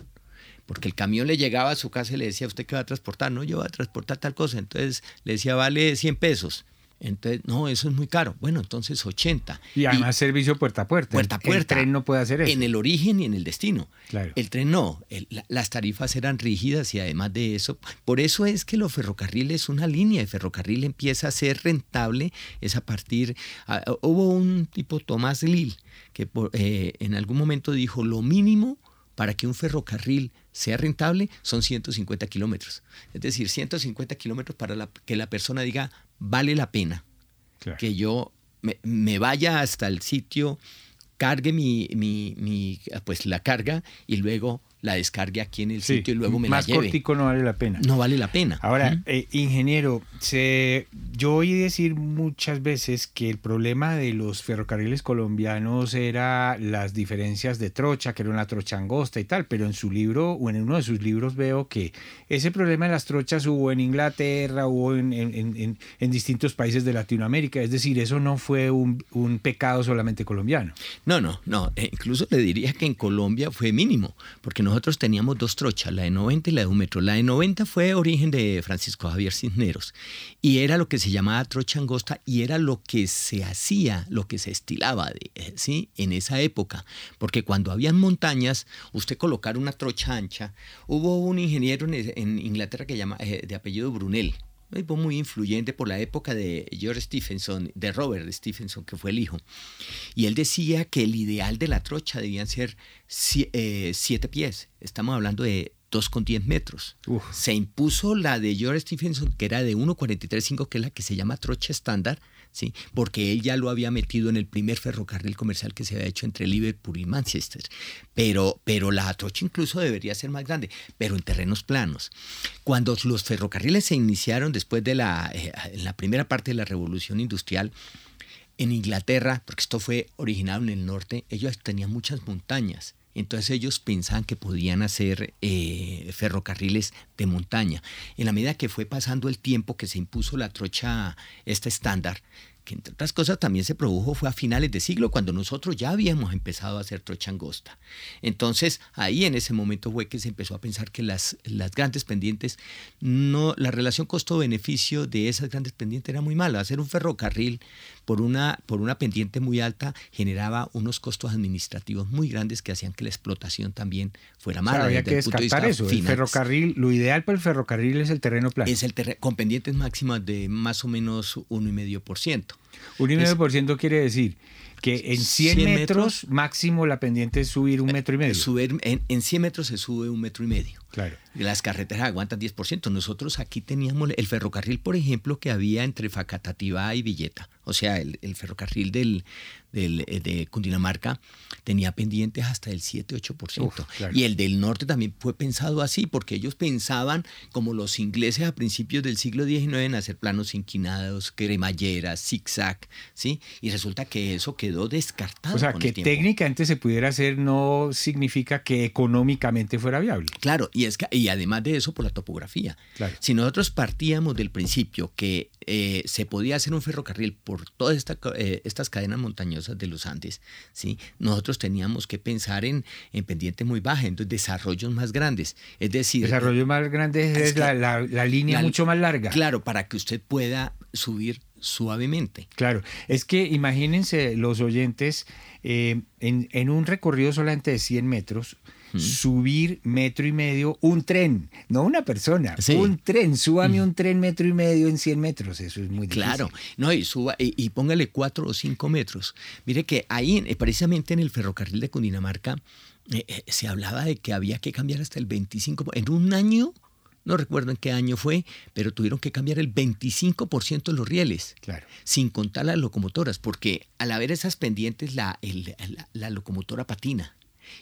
[0.64, 2.86] porque el camión le llegaba a su casa y le decía, ¿usted qué va a
[2.86, 3.30] transportar?
[3.30, 4.58] No, yo voy a transportar tal cosa.
[4.58, 6.64] Entonces le decía, vale 100 pesos.
[7.00, 8.36] Entonces, no, eso es muy caro.
[8.40, 9.60] Bueno, entonces 80.
[9.74, 11.12] Y además servicio puerta a puerta.
[11.12, 11.74] Puerta a puerta.
[11.74, 12.52] El tren no puede hacer eso.
[12.52, 13.88] En el origen y en el destino.
[14.08, 14.32] Claro.
[14.36, 15.02] El tren no.
[15.48, 19.86] las tarifas eran rígidas y además de eso, por eso es que los ferrocarriles, una
[19.86, 23.34] línea de ferrocarril empieza a ser rentable, es a partir,
[24.02, 25.76] hubo un tipo, Tomás Lil,
[26.12, 28.78] que eh, en algún momento dijo, lo mínimo
[29.14, 32.82] para que un ferrocarril sea rentable son 150 kilómetros.
[33.12, 37.04] Es decir, 150 kilómetros para que la persona diga, vale la pena
[37.78, 40.58] que yo me, vaya hasta el sitio,
[41.16, 46.16] cargue mi, mi, pues la carga y luego la descargue aquí en el sitio y
[46.16, 46.78] luego me la lleve.
[46.78, 47.80] Más cortico no vale la pena.
[47.86, 48.58] No vale la pena.
[48.62, 55.02] Ahora, eh, ingeniero, se yo oí decir muchas veces que el problema de los ferrocarriles
[55.02, 59.74] colombianos era las diferencias de trocha, que era una trocha angosta y tal, pero en
[59.74, 61.92] su libro o en uno de sus libros veo que
[62.28, 66.92] ese problema de las trochas hubo en Inglaterra, hubo en, en, en, distintos países de
[66.92, 70.72] Latinoamérica, es decir, eso no fue un, un pecado solamente colombiano.
[71.04, 75.36] No, no, no, e incluso le diría que en Colombia fue mínimo, porque nosotros teníamos
[75.36, 77.00] dos trochas, la de 90 y la de un metro.
[77.00, 79.94] La de 90 fue origen de Francisco Javier Cisneros
[80.40, 84.28] y era lo que se llamaba trocha angosta y era lo que se hacía, lo
[84.28, 85.88] que se estilaba de, ¿sí?
[85.96, 86.84] en esa época.
[87.18, 90.54] Porque cuando habían montañas, usted colocar una trocha ancha,
[90.86, 94.36] hubo un ingeniero en, Inglaterra que llama, eh, de apellido Brunel,
[94.70, 99.18] un muy influyente por la época de George Stephenson, de Robert Stephenson, que fue el
[99.18, 99.38] hijo.
[100.14, 102.76] Y él decía que el ideal de la trocha debían ser
[103.52, 104.68] eh, siete pies.
[104.80, 106.96] Estamos hablando de 2,10 metros.
[107.32, 111.16] Se impuso la de George Stephenson, que era de 1,43,5, que es la que se
[111.16, 112.20] llama trocha estándar,
[112.52, 112.74] ¿sí?
[112.94, 116.26] porque él ya lo había metido en el primer ferrocarril comercial que se había hecho
[116.26, 117.62] entre Liverpool y Manchester.
[118.14, 122.10] Pero, pero la trocha incluso debería ser más grande, pero en terrenos planos.
[122.64, 127.20] Cuando los ferrocarriles se iniciaron después de la, eh, la primera parte de la revolución
[127.20, 127.72] industrial,
[128.58, 133.80] en Inglaterra, porque esto fue originado en el norte, ellos tenían muchas montañas entonces ellos
[133.80, 137.82] pensaban que podían hacer eh, ferrocarriles de montaña.
[138.16, 142.22] En la medida que fue pasando el tiempo que se impuso la trocha, esta estándar,
[142.64, 145.90] que entre otras cosas también se produjo fue a finales de siglo, cuando nosotros ya
[145.90, 147.78] habíamos empezado a hacer trocha angosta.
[148.22, 152.04] Entonces, ahí en ese momento fue que se empezó a pensar que las, las grandes
[152.04, 152.58] pendientes,
[153.00, 156.60] no, la relación costo-beneficio de esas grandes pendientes era muy mala.
[156.60, 157.60] Hacer un ferrocarril
[158.10, 162.92] por una, por una pendiente muy alta generaba unos costos administrativos muy grandes que hacían
[162.92, 164.86] que la explotación también fuera mala.
[164.86, 165.88] había que descartar eso.
[165.88, 168.68] El ferrocarril, lo ideal para el ferrocarril es el terreno plano.
[168.68, 172.46] Es el terreno, con pendientes máximas de más o menos 1,5%.
[172.98, 174.36] Un y medio por ciento quiere decir
[174.82, 178.34] que en 100, metros, máximo la pendiente es subir un metro y medio.
[178.34, 180.79] Subir, en, en 100 metros se sube un metro y medio.
[180.90, 181.16] Claro.
[181.34, 182.90] Las carreteras aguantan 10%.
[182.90, 187.48] Nosotros aquí teníamos el ferrocarril, por ejemplo, que había entre Facatativá y Villeta.
[187.64, 189.24] O sea, el, ferrocarril del,
[189.72, 191.20] eh, de Cundinamarca
[191.62, 193.86] tenía pendientes hasta el 7-8%.
[194.12, 198.54] Y el del norte también fue pensado así, porque ellos pensaban, como los ingleses a
[198.56, 202.78] principios del siglo XIX, en hacer planos inclinados, cremalleras, zigzag,
[203.14, 203.40] ¿sí?
[203.60, 205.54] Y resulta que eso quedó descartado.
[205.54, 210.26] O sea, que técnicamente se pudiera hacer no significa que económicamente fuera viable.
[210.40, 212.76] Claro, y, es y además de eso, por la topografía.
[213.18, 218.04] Si nosotros partíamos del principio que eh, se podía hacer un ferrocarril por todas
[218.36, 220.40] eh, estas cadenas montañosas de los Andes,
[220.72, 220.98] ¿sí?
[221.18, 225.56] nosotros teníamos que pensar en, en pendientes muy bajas, entonces desarrollos más grandes.
[225.78, 226.22] Es decir...
[226.22, 229.30] Desarrollos más grandes es, la, línea mucho más larga.
[229.30, 232.48] Claro, para que usted pueda subir suavemente.
[232.56, 235.26] Claro, es que imagínense los oyentes
[235.62, 238.56] eh, en, en, un recorrido solamente de 100 metros,
[238.98, 244.46] subir metro y medio un tren, no una persona, un tren, súbame un tren metro
[244.46, 246.22] y medio en 100 metros, eso es muy difícil.
[246.24, 249.34] Claro, no, y, suba, y, póngale cuatro o cinco metros.
[249.66, 252.56] Mire que ahí, precisamente en el ferrocarril de Cundinamarca,
[253.12, 256.72] eh, eh, se hablaba de que había que cambiar hasta el 25%, en un año
[257.24, 261.54] no recuerdo en qué año fue, pero tuvieron que cambiar el 25% de los rieles,
[261.60, 261.86] claro.
[262.02, 265.38] sin contar las locomotoras, porque al haber esas pendientes la,
[266.14, 267.36] la locomotora patina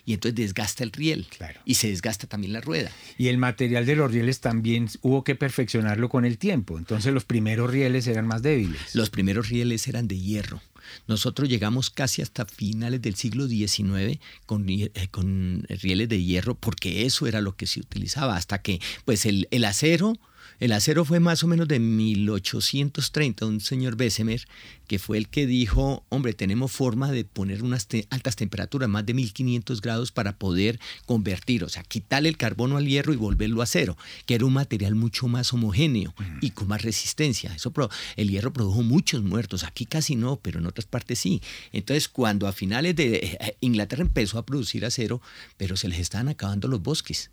[0.04, 1.26] y entonces desgasta el riel
[1.64, 2.90] y se desgasta también la rueda.
[3.16, 7.24] Y el material de los rieles también hubo que perfeccionarlo con el tiempo, entonces los
[7.24, 8.94] primeros rieles eran más débiles.
[8.94, 10.60] Los primeros rieles eran de hierro.
[11.06, 17.04] Nosotros llegamos casi hasta finales del siglo XIX con, eh, con rieles de hierro porque
[17.04, 20.18] eso era lo que se utilizaba, hasta que pues el, el acero
[20.60, 24.46] el acero fue más o menos de 1830, un señor Bessemer,
[24.86, 29.14] que fue el que dijo, hombre, tenemos forma de poner unas altas temperaturas, más de
[29.14, 33.64] 1500 grados, para poder convertir, o sea, quitarle el carbono al hierro y volverlo a
[33.64, 37.54] acero, que era un material mucho más homogéneo y con más resistencia.
[37.54, 37.72] Eso
[38.16, 41.40] el hierro produjo muchos muertos, aquí casi no, pero en otras partes sí.
[41.72, 45.20] Entonces, cuando a finales de eh, Inglaterra empezó a producir acero,
[45.56, 47.30] pero se les estaban acabando los bosques.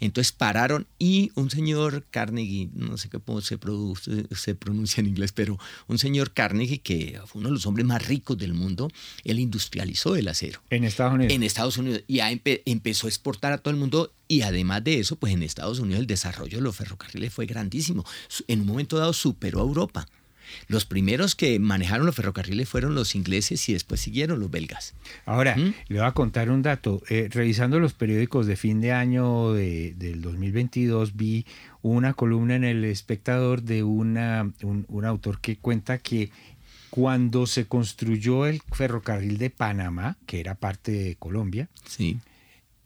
[0.00, 5.32] Entonces pararon y un señor Carnegie, no sé cómo se, produce, se pronuncia en inglés,
[5.32, 8.90] pero un señor Carnegie, que fue uno de los hombres más ricos del mundo,
[9.24, 10.62] él industrializó el acero.
[10.70, 11.32] En Estados Unidos.
[11.32, 12.02] En Estados Unidos.
[12.06, 12.20] Y
[12.66, 14.12] empezó a exportar a todo el mundo.
[14.28, 18.04] Y además de eso, pues en Estados Unidos el desarrollo de los ferrocarriles fue grandísimo.
[18.46, 20.06] En un momento dado superó a Europa.
[20.66, 24.94] Los primeros que manejaron los ferrocarriles fueron los ingleses y después siguieron los belgas.
[25.26, 25.74] Ahora, ¿Mm?
[25.88, 27.02] le voy a contar un dato.
[27.08, 31.46] Eh, revisando los periódicos de fin de año del 2022, vi
[31.82, 36.30] una columna en El Espectador de una, un, autor que cuenta que
[36.90, 42.18] cuando se construyó el ferrocarril de Panamá, que era parte de Colombia, sí.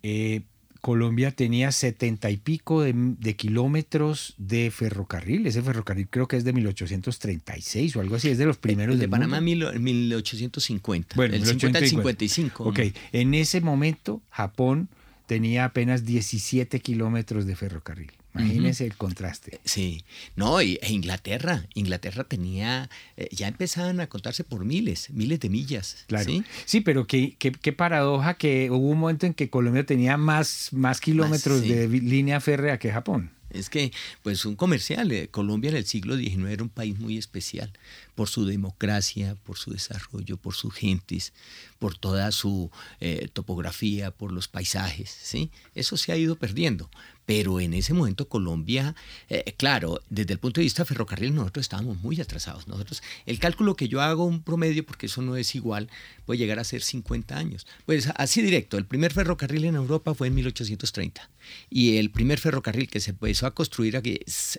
[0.02, 0.42] Eh,
[0.82, 5.46] Colombia tenía setenta y pico de, kilómetros de ferrocarril.
[5.46, 9.08] Ese ferrocarril creo que es de 1836 o algo así, es de los primeros de
[9.08, 11.14] Panamá en 1850.
[11.14, 12.64] Bueno, el 50 al 55.
[12.64, 12.80] Ok,
[13.12, 14.88] en ese momento Japón
[15.26, 18.10] tenía apenas 17 kilómetros de ferrocarril.
[18.34, 19.60] Imagínense el contraste.
[19.64, 20.04] Sí,
[20.36, 25.50] no, y, e Inglaterra, Inglaterra tenía, eh, ya empezaban a contarse por miles, miles de
[25.50, 26.04] millas.
[26.06, 26.30] Claro.
[26.64, 31.00] Sí, pero qué, qué, paradoja que hubo un momento en que Colombia tenía más, más
[31.00, 33.30] kilómetros de línea férrea que Japón.
[33.52, 35.12] Es que, pues, un comercial.
[35.12, 37.72] Eh, Colombia en el siglo XIX era un país muy especial
[38.14, 41.32] por su democracia, por su desarrollo, por sus gentes,
[41.78, 42.70] por toda su
[43.00, 45.10] eh, topografía, por los paisajes.
[45.10, 45.50] ¿sí?
[45.74, 46.90] Eso se ha ido perdiendo.
[47.26, 48.94] Pero en ese momento Colombia,
[49.28, 52.66] eh, claro, desde el punto de vista ferrocarril nosotros estábamos muy atrasados.
[52.66, 55.88] Nosotros, el cálculo que yo hago, un promedio, porque eso no es igual,
[56.26, 57.66] puede llegar a ser 50 años.
[57.86, 61.30] Pues así directo, el primer ferrocarril en Europa fue en 1830
[61.70, 64.00] y el primer ferrocarril que se empezó a construir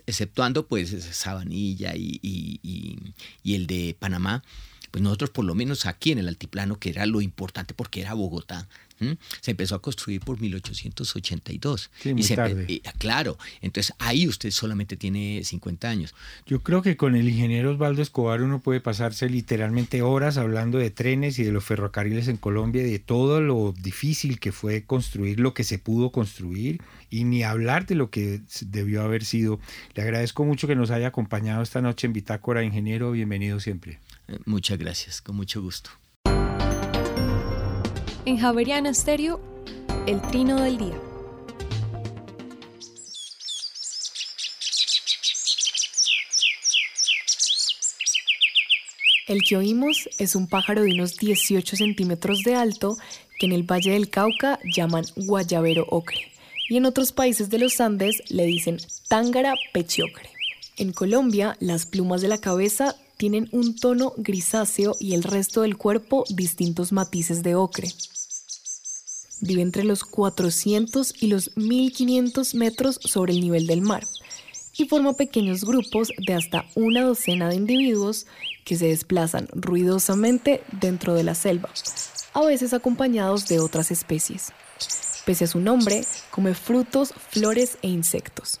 [0.06, 2.18] exceptuando pues Sabanilla y,
[3.42, 4.42] y el de Panamá,
[4.94, 8.14] pues nosotros por lo menos aquí en el altiplano, que era lo importante porque era
[8.14, 8.68] Bogotá,
[9.40, 11.90] se empezó a construir por 1882.
[12.00, 12.82] Sí, muy y tarde.
[12.98, 16.14] claro, entonces ahí usted solamente tiene 50 años.
[16.46, 20.90] Yo creo que con el ingeniero Osvaldo Escobar uno puede pasarse literalmente horas hablando de
[20.90, 25.54] trenes y de los ferrocarriles en Colombia, de todo lo difícil que fue construir lo
[25.54, 26.80] que se pudo construir
[27.10, 29.60] y ni hablar de lo que debió haber sido.
[29.94, 33.98] Le agradezco mucho que nos haya acompañado esta noche en Bitácora, ingeniero, bienvenido siempre.
[34.28, 35.90] Eh, muchas gracias, con mucho gusto.
[38.26, 39.38] En Javeriana Stereo,
[40.06, 40.98] el trino del día.
[49.28, 52.96] El que oímos es un pájaro de unos 18 centímetros de alto
[53.38, 56.32] que en el Valle del Cauca llaman guayabero ocre
[56.70, 60.30] y en otros países de los Andes le dicen tángara pechiocre.
[60.78, 65.78] En Colombia, las plumas de la cabeza tienen un tono grisáceo y el resto del
[65.78, 67.90] cuerpo distintos matices de ocre.
[69.40, 74.06] Vive entre los 400 y los 1500 metros sobre el nivel del mar
[74.76, 78.26] y forma pequeños grupos de hasta una docena de individuos
[78.62, 81.70] que se desplazan ruidosamente dentro de la selva,
[82.34, 84.52] a veces acompañados de otras especies.
[85.24, 88.60] Pese a su nombre, come frutos, flores e insectos.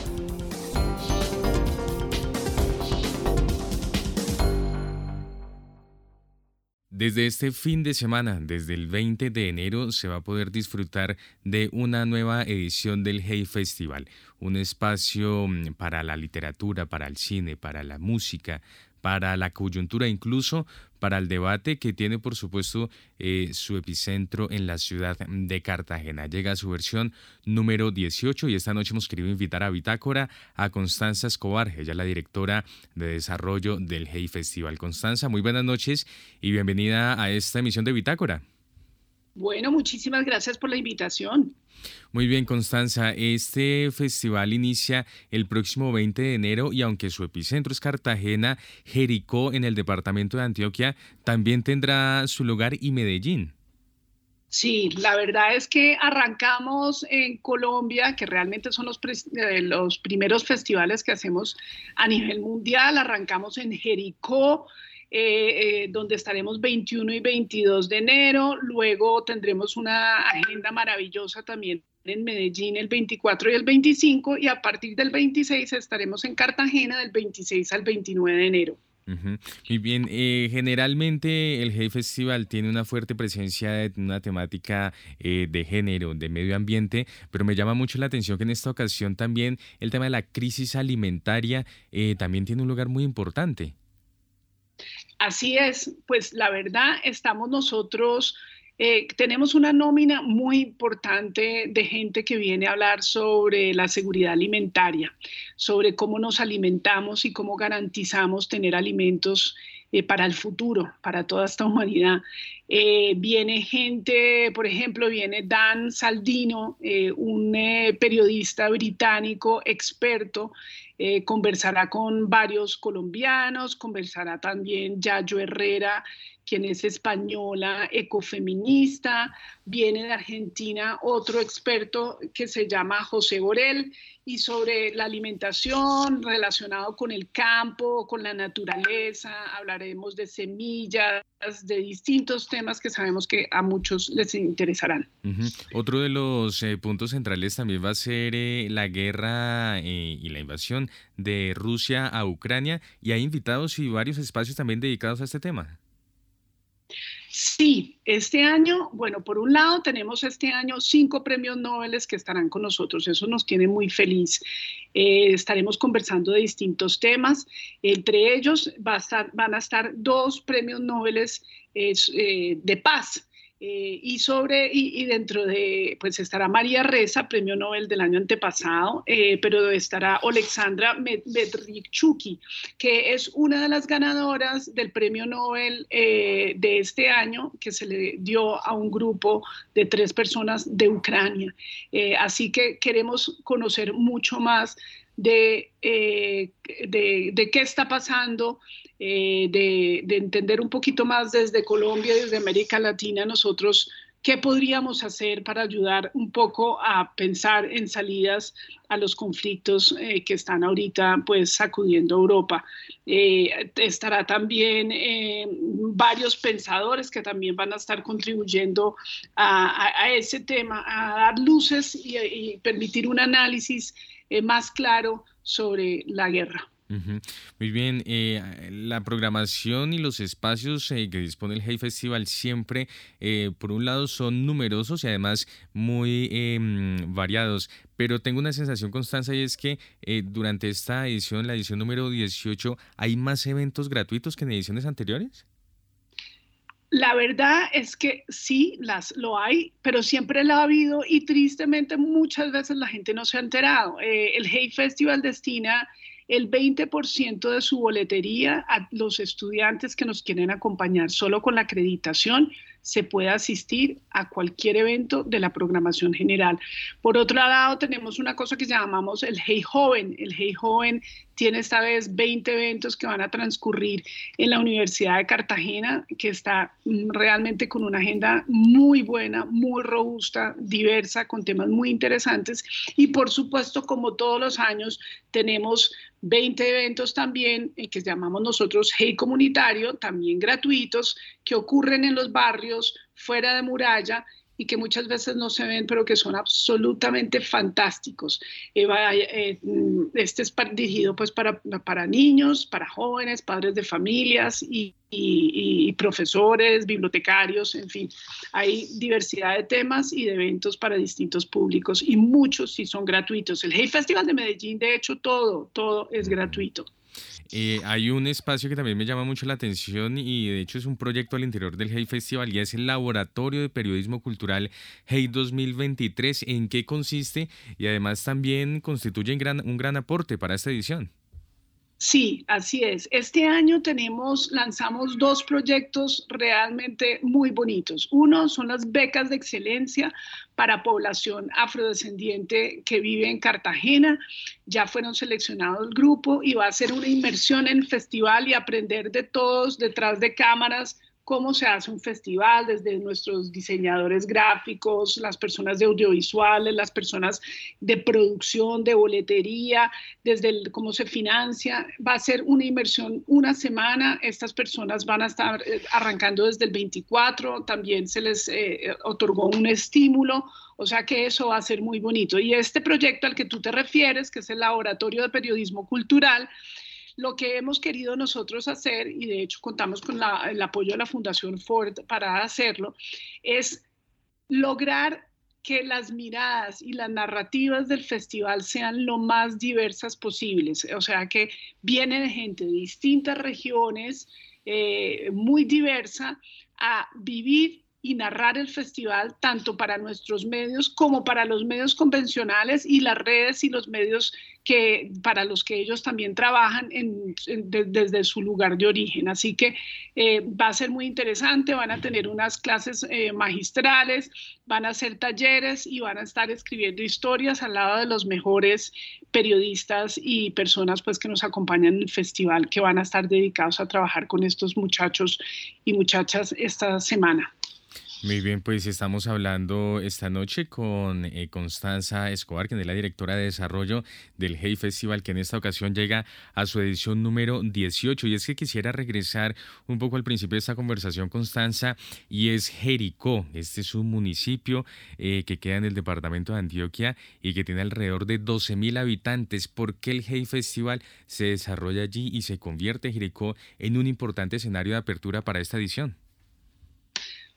[7.01, 11.17] Desde este fin de semana, desde el 20 de enero, se va a poder disfrutar
[11.43, 14.07] de una nueva edición del Hey Festival,
[14.39, 18.61] un espacio mm, para la literatura, para el cine, para la música,
[19.01, 20.65] para la coyuntura, incluso
[20.99, 26.27] para el debate que tiene, por supuesto, eh, su epicentro en la ciudad de Cartagena.
[26.27, 27.11] Llega su versión
[27.43, 32.03] número 18 y esta noche hemos querido invitar a Bitácora a Constanza Escobar, ella la
[32.03, 34.77] directora de desarrollo del Hey Festival.
[34.77, 36.05] Constanza, muy buenas noches
[36.39, 38.43] y bienvenida a esta emisión de Bitácora.
[39.33, 41.55] Bueno, muchísimas gracias por la invitación.
[42.11, 43.11] Muy bien, Constanza.
[43.11, 49.53] Este festival inicia el próximo 20 de enero y aunque su epicentro es Cartagena, Jericó
[49.53, 53.53] en el departamento de Antioquia también tendrá su lugar y Medellín.
[54.49, 60.43] Sí, la verdad es que arrancamos en Colombia, que realmente son los, eh, los primeros
[60.43, 61.55] festivales que hacemos
[61.95, 62.97] a nivel mundial.
[62.97, 64.67] Arrancamos en Jericó,
[65.13, 68.55] eh, eh, donde estaremos 21 y 22 de enero.
[68.61, 74.61] Luego tendremos una agenda maravillosa también en Medellín el 24 y el 25 y a
[74.61, 78.77] partir del 26 estaremos en Cartagena del 26 al 29 de enero.
[79.67, 85.65] Muy bien, eh, generalmente el Hey Festival tiene una fuerte presencia de una temática de
[85.67, 89.57] género, de medio ambiente, pero me llama mucho la atención que en esta ocasión también
[89.81, 91.65] el tema de la crisis alimentaria
[92.17, 93.73] también tiene un lugar muy importante.
[95.21, 98.35] Así es, pues la verdad estamos nosotros
[98.79, 104.33] eh, tenemos una nómina muy importante de gente que viene a hablar sobre la seguridad
[104.33, 105.13] alimentaria,
[105.55, 109.55] sobre cómo nos alimentamos y cómo garantizamos tener alimentos
[109.91, 112.23] eh, para el futuro, para toda esta humanidad.
[112.67, 116.79] Eh, viene gente, por ejemplo, viene Dan Saldino,
[117.15, 117.51] un
[117.99, 120.51] periodista británico experto
[121.25, 126.03] conversará con varios colombianos, conversará también Yayo Herrera,
[126.45, 129.33] quien es española, ecofeminista,
[129.65, 136.95] viene de Argentina otro experto que se llama José Borel, y sobre la alimentación relacionado
[136.95, 141.23] con el campo, con la naturaleza, hablaremos de semillas,
[141.63, 145.09] de distintos temas que sabemos que a muchos les interesarán.
[145.73, 150.29] Otro de los eh, puntos centrales también va a ser eh, la guerra eh, y
[150.29, 155.23] la invasión de Rusia a Ucrania, y hay invitados y varios espacios también dedicados a
[155.23, 155.79] este tema.
[157.43, 162.49] Sí, este año, bueno, por un lado tenemos este año cinco premios Nobel que estarán
[162.49, 164.39] con nosotros, eso nos tiene muy feliz.
[164.93, 167.47] Eh, estaremos conversando de distintos temas,
[167.81, 171.17] entre ellos van a estar dos premios Nobel
[171.73, 173.27] eh, de paz.
[173.63, 179.03] Eh, y sobre, y, dentro de, pues estará María Reza, premio Nobel del año antepasado,
[179.05, 182.39] eh, pero estará Alexandra Medrichuki,
[182.79, 187.85] que es una de las ganadoras del premio Nobel eh, de este año, que se
[187.85, 189.43] le dio a un grupo
[189.75, 191.53] de tres personas de Ucrania.
[192.17, 194.75] así que queremos conocer mucho más
[195.17, 196.51] de, de,
[197.33, 198.59] de, qué está pasando
[199.03, 203.89] eh, de, entender un poquito más desde Colombia, desde América Latina, nosotros
[204.21, 208.53] qué podríamos hacer para ayudar un poco a pensar en salidas
[208.89, 212.63] a los conflictos eh, que están ahorita pues sacudiendo Europa.
[213.07, 214.93] Eh, estará también
[215.95, 218.95] varios pensadores que también van a estar contribuyendo
[219.35, 223.95] a, ese tema, a dar luces y permitir un análisis
[224.43, 226.71] más claro sobre la guerra.
[227.59, 232.89] Muy bien, eh, la programación y los espacios eh, que dispone el Hey Festival siempre,
[233.19, 238.91] eh, por un lado, son numerosos y además muy em, variados, pero tengo una sensación
[238.91, 239.79] constante y es que
[240.25, 245.45] durante esta edición, la edición número 18, ¿hay más eventos gratuitos que en ediciones anteriores?
[246.91, 251.95] La verdad es que sí, las, lo hay, pero siempre lo ha habido y tristemente
[251.95, 253.97] muchas veces la gente no se ha enterado.
[254.01, 255.87] el Hey Festival destina
[256.27, 261.61] el 20% de su boletería a los estudiantes que nos quieren acompañar solo con la
[261.61, 266.59] acreditación se puede asistir a cualquier evento de la programación general.
[267.01, 270.15] Por otro lado, tenemos una cosa que llamamos el Hey Joven.
[270.17, 271.01] El Hey Joven
[271.35, 274.03] tiene esta vez 20 eventos que van a transcurrir
[274.37, 279.83] en la Universidad de Cartagena, que está mm, realmente con una agenda muy buena, muy
[279.83, 282.63] robusta, diversa, con temas muy interesantes.
[282.95, 284.99] Y por supuesto, como todos los años,
[285.31, 292.15] tenemos 20 eventos también eh, que llamamos nosotros Hey Comunitario, también gratuitos, que ocurren en
[292.15, 294.25] los barrios fuera de muralla
[294.61, 298.39] y que muchas veces no se ven, pero que son absolutamente fantásticos.
[298.75, 299.59] Eh, eh,
[300.13, 306.85] este es dirigido pues para, para niños, para jóvenes, padres de familias y, y, profesores,
[306.85, 308.09] bibliotecarios, en fin.
[308.51, 313.63] Hay diversidad de temas y de eventos para distintos públicos y muchos sí son gratuitos.
[313.63, 316.85] El Hey Festival de Medellín, de hecho, todo, todo es gratuito.
[317.53, 320.85] Eh, hay un espacio que también me llama mucho la atención y de hecho es
[320.85, 324.71] un proyecto al interior del Hey Festival y es el Laboratorio de Periodismo Cultural
[325.05, 326.45] Hey 2023.
[326.47, 327.49] ¿En qué consiste?
[327.77, 331.11] Y además también constituye gran, un gran aporte para esta edición.
[332.01, 333.07] Sí, así es.
[333.11, 338.07] Este año tenemos, lanzamos dos proyectos realmente muy bonitos.
[338.09, 340.11] Uno son las becas de excelencia
[340.55, 344.17] para población afrodescendiente que vive en Cartagena.
[344.65, 348.55] Ya fueron seleccionados el grupo y va a ser una inmersión en el festival y
[348.55, 355.17] aprender de todos detrás de cámaras cómo se hace un festival, desde nuestros diseñadores gráficos,
[355.17, 357.41] las personas de audiovisuales, las personas
[357.79, 359.91] de producción, de boletería,
[360.23, 361.87] desde cómo se financia.
[362.05, 364.19] Va a ser una inversión una semana.
[364.21, 367.63] Estas personas van a estar eh, arrancando desde el 24.
[367.63, 370.45] También se les eh, otorgó un estímulo.
[370.77, 372.39] O sea que eso va a ser muy bonito.
[372.39, 376.49] Y este proyecto al que tú te refieres, que es el Laboratorio de Periodismo Cultural,
[377.15, 381.05] lo que hemos querido nosotros hacer, y de hecho contamos con el apoyo de la
[381.05, 382.95] Fundación Ford para hacerlo,
[383.43, 383.83] es
[384.49, 385.27] lograr
[385.63, 390.87] que las miradas y las narrativas del festival sean lo más diversas posibles.
[390.95, 391.49] O sea, que
[391.81, 394.27] viene gente de distintas regiones,
[395.31, 396.39] muy diversa
[396.79, 402.85] a vivir y narrar el festival tanto para nuestros medios como para los medios convencionales
[402.85, 404.33] y las redes y los medios
[404.63, 406.89] que para los que ellos también trabajan
[407.45, 409.27] desde su lugar de origen.
[409.27, 409.75] Así que
[410.15, 414.29] eh, va a ser muy interesante, van a tener unas clases eh, magistrales,
[414.65, 418.93] van a hacer talleres y van a estar escribiendo historias al lado de los mejores
[419.31, 423.79] periodistas y personas pues que nos acompañan en el festival que van a estar dedicados
[423.79, 425.39] a trabajar con estos muchachos
[425.85, 427.51] y muchachas esta semana.
[428.23, 433.35] Muy bien, pues estamos hablando esta noche con eh, Constanza Escobar, quien es la directora
[433.35, 434.03] de desarrollo
[434.37, 438.27] del Hey Festival, que en esta ocasión llega a su edición número 18.
[438.27, 439.55] Y es que quisiera regresar
[439.87, 441.97] un poco al principio de esta conversación, Constanza,
[442.29, 443.47] y es Jericó.
[443.55, 444.85] Este es un municipio
[445.17, 448.97] eh, que queda en el departamento de Antioquia y que tiene alrededor de 12 mil
[448.97, 449.67] habitantes.
[449.67, 454.57] ¿Por qué el Hey Festival se desarrolla allí y se convierte Jericó en un importante
[454.57, 456.20] escenario de apertura para esta edición?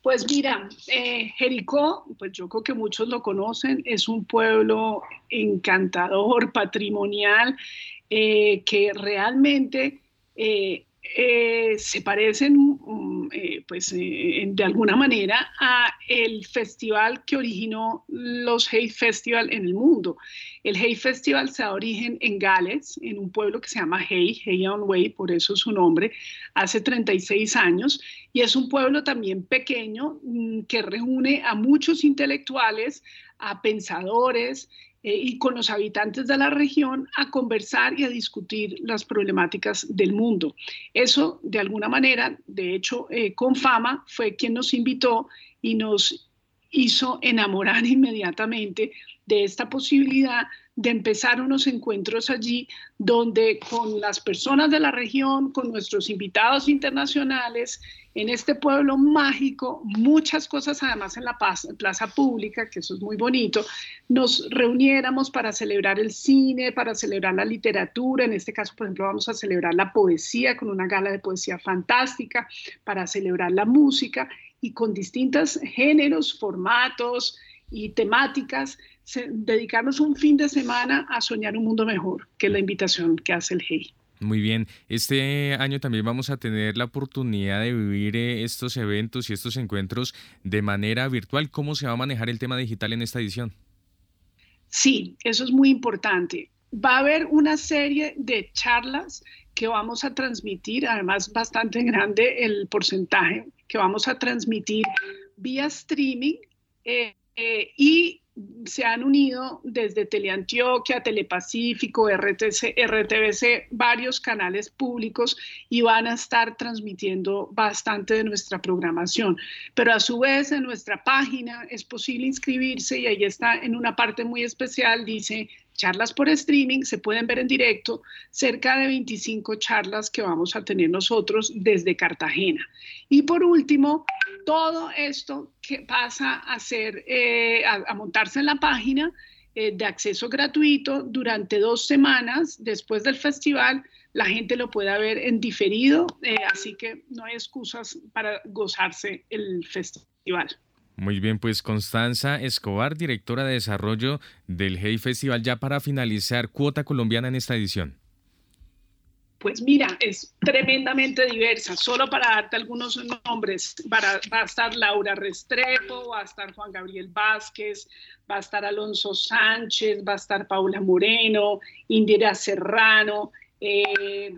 [0.05, 6.53] Pues mira, eh, Jericó, pues yo creo que muchos lo conocen, es un pueblo encantador,
[6.53, 7.57] patrimonial,
[8.11, 10.03] eh, que realmente
[10.37, 12.79] eh, eh, se parecen
[13.31, 19.67] eh, pues eh, de alguna manera a el festival que originó los Hay Festival en
[19.67, 20.17] el mundo.
[20.63, 24.41] El Hay Festival se da origen en Gales, en un pueblo que se llama Hay,
[24.47, 26.13] Hay on Way, por eso su nombre,
[26.55, 28.01] hace 36 años,
[28.33, 33.05] y es un pueblo también pequeño mm, que reúne a muchos intelectuales,
[33.39, 34.71] a pensadores,
[35.05, 39.87] eh, y con los habitantes de la región a conversar y a discutir las problemáticas
[39.91, 40.57] del mundo.
[40.95, 45.29] Eso, de alguna manera, de hecho, eh, con fama fue quien nos invitó
[45.61, 46.31] y nos
[46.71, 48.93] hizo enamorar inmediatamente
[49.27, 50.47] de esta posibilidad
[50.77, 52.69] de empezar unos encuentros allí
[52.99, 57.81] donde con las personas de la región, con nuestros invitados internacionales,
[58.15, 61.37] en este pueblo mágico, muchas cosas además en la
[61.77, 63.65] plaza pública, que eso es muy bonito,
[64.09, 69.07] nos reuniéramos para celebrar el cine, para celebrar la literatura, en este caso, por ejemplo,
[69.07, 72.49] vamos a celebrar la poesía con una gala de poesía fantástica,
[72.85, 74.29] para celebrar la música
[74.61, 77.37] y con distintos géneros, formatos
[77.71, 78.79] y temáticas,
[79.31, 83.33] dedicarnos un fin de semana a soñar un mundo mejor, que es la invitación que
[83.33, 83.95] hace el GEI.
[84.21, 89.29] Muy bien, este año también vamos a tener la oportunidad de vivir eh, estos eventos
[89.29, 91.51] y estos encuentros de manera virtual.
[91.51, 93.53] ¿Cómo se va a manejar el tema digital en esta edición?
[94.69, 96.51] Sí, eso es muy importante.
[96.73, 99.23] Va a haber una serie de charlas
[99.55, 104.85] que vamos a transmitir, además bastante grande el porcentaje que vamos a transmitir
[105.37, 106.35] vía streaming
[106.85, 108.21] eh, eh, y
[108.65, 115.37] se han unido desde Teleantioquia, Telepacífico, RTC, RTBC, varios canales públicos
[115.69, 119.37] y van a estar transmitiendo bastante de nuestra programación.
[119.75, 123.95] Pero a su vez en nuestra página es posible inscribirse y ahí está en una
[123.95, 129.57] parte muy especial, dice charlas por streaming, se pueden ver en directo, cerca de 25
[129.57, 132.65] charlas que vamos a tener nosotros desde Cartagena.
[133.09, 134.07] Y por último,
[134.47, 139.13] todo esto que pasa a, ser, eh, a, montarse en la página
[139.55, 143.85] eh, de acceso gratuito durante dos semanas después del festival.
[144.13, 149.25] La gente lo pueda ver en diferido, eh, así que no hay excusas para gozarse
[149.31, 150.49] el festival.
[150.97, 156.85] Muy bien, pues Constanza Escobar, directora de desarrollo del Hey Festival, ya para finalizar, cuota
[156.85, 157.99] colombiana en esta edición.
[159.45, 161.77] Pues mira, es tremendamente diversa.
[161.77, 167.09] Solo para darte algunos nombres, va a estar Laura Restrepo, va a estar Juan Gabriel
[167.09, 167.87] Vázquez,
[168.31, 174.33] va a estar Alonso Sánchez, va a estar Paula Moreno, Indira Serrano, eh,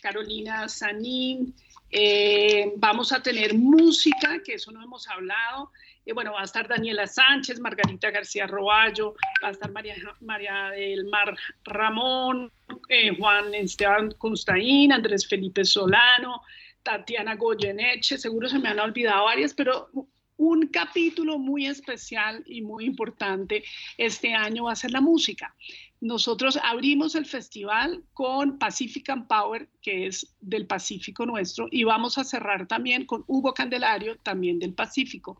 [0.00, 1.54] Carolina Sanín.
[1.90, 5.72] Eh, vamos a tener música, que eso no hemos hablado.
[6.04, 10.70] Eh, bueno, va a estar Daniela Sánchez, Margarita García Roballo, va a estar María, María
[10.70, 12.50] del Mar Ramón,
[12.88, 16.42] eh, Juan Esteban Constaín, Andrés Felipe Solano,
[16.82, 19.90] Tatiana Goyeneche, seguro se me han olvidado varias, pero
[20.36, 23.62] un capítulo muy especial y muy importante
[23.96, 25.54] este año va a ser la música.
[26.02, 32.18] Nosotros abrimos el festival con Pacific and Power, que es del Pacífico nuestro, y vamos
[32.18, 35.36] a cerrar también con Hugo Candelario, también del Pacífico.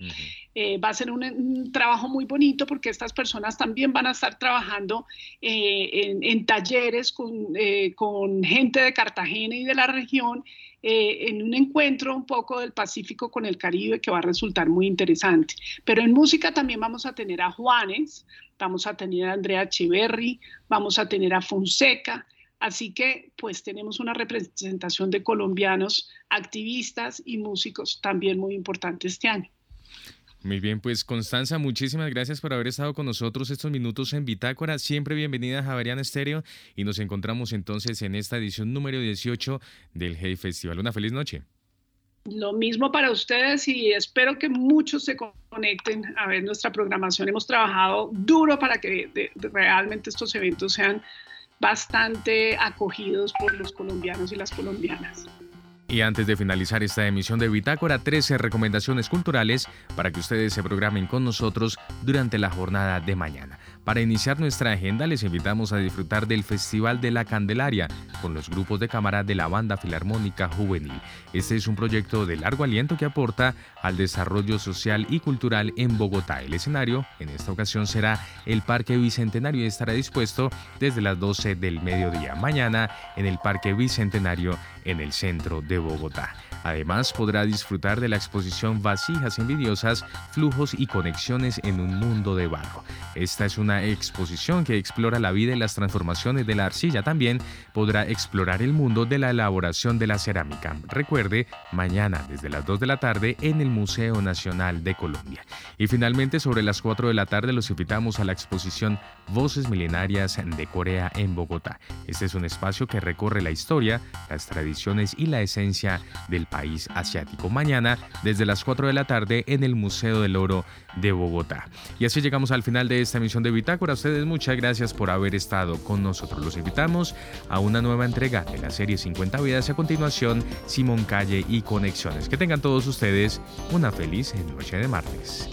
[0.55, 4.39] Eh, va a ser un, trabajo muy bonito porque estas personas también van a estar
[4.39, 5.05] trabajando
[5.41, 10.45] eh, en, talleres con, eh, con gente de Cartagena y de la región
[10.83, 14.69] eh, en un encuentro un poco del Pacífico con el Caribe que va a resultar
[14.69, 15.55] muy interesante.
[15.85, 18.27] Pero en música también vamos a tener a Juanes,
[18.59, 22.27] vamos a tener a Andrea Echeverry, vamos a tener a Fonseca,
[22.63, 29.27] Así que pues tenemos una representación de colombianos, activistas y músicos también muy importante este
[29.27, 29.51] año.
[30.45, 34.79] Muy bien, pues Constanza, muchísimas gracias por haber estado con nosotros estos minutos en Bitácora.
[34.81, 36.43] Siempre bienvenida a Javeriana Estéreo
[36.75, 39.61] y nos encontramos entonces en esta edición número 18
[39.95, 40.81] del Hey Festival.
[40.81, 41.43] Una feliz noche.
[42.25, 45.17] Lo mismo para ustedes y espero que muchos se
[45.49, 47.29] conecten a ver nuestra programación.
[47.29, 51.03] Hemos trabajado duro para que realmente estos eventos sean
[51.61, 55.29] bastante acogidos por los colombianos y las colombianas.
[55.93, 60.63] Y antes de finalizar esta emisión de Bitácora, 13 recomendaciones culturales para que ustedes se
[60.63, 63.59] programen con nosotros durante la jornada de mañana.
[63.85, 67.89] Para iniciar nuestra agenda les invitamos a disfrutar del Festival de la Candelaria
[68.21, 70.93] con los grupos de cámara de la Banda Filarmónica Juvenil.
[71.33, 75.99] Este es un proyecto de largo aliento que aporta al desarrollo social y cultural en
[75.99, 76.43] Bogotá.
[76.43, 81.57] El escenario en esta ocasión será el Parque Bicentenario y estará dispuesto desde las 12
[81.57, 86.35] del mediodía mañana en el Parque Bicentenario en el centro de Bogotá.
[86.65, 92.47] Además, podrá disfrutar de la exposición Vasijas envidiosas, flujos y conexiones en un mundo de
[92.47, 92.85] barro.
[93.15, 97.03] Esta es una exposición que explora la vida y las transformaciones de la arcilla.
[97.03, 97.41] También
[97.73, 100.77] podrá explorar el mundo de la elaboración de la cerámica.
[100.89, 105.45] Recuerde, mañana desde las 2 de la tarde en el Museo Nacional de Colombia.
[105.79, 108.99] Y finalmente, sobre las 4 de la tarde, los invitamos a la exposición
[109.29, 111.81] Voces Milenarias de Corea en Bogotá.
[112.07, 114.01] Este es un espacio que recorre la historia,
[114.31, 117.49] las tradiciones y la esencia del país asiático.
[117.49, 120.65] Mañana, desde las 4 de la tarde, en el Museo del Oro
[120.97, 121.67] de Bogotá.
[121.99, 123.95] Y así llegamos al final de esta emisión de Bitácora.
[123.95, 126.45] Ustedes muchas gracias por haber estado con nosotros.
[126.45, 127.15] Los invitamos
[127.49, 132.29] a una nueva entrega de la serie 50 vidas a continuación Simón Calle y Conexiones.
[132.29, 133.41] Que tengan todos ustedes
[133.73, 135.49] una feliz noche de martes.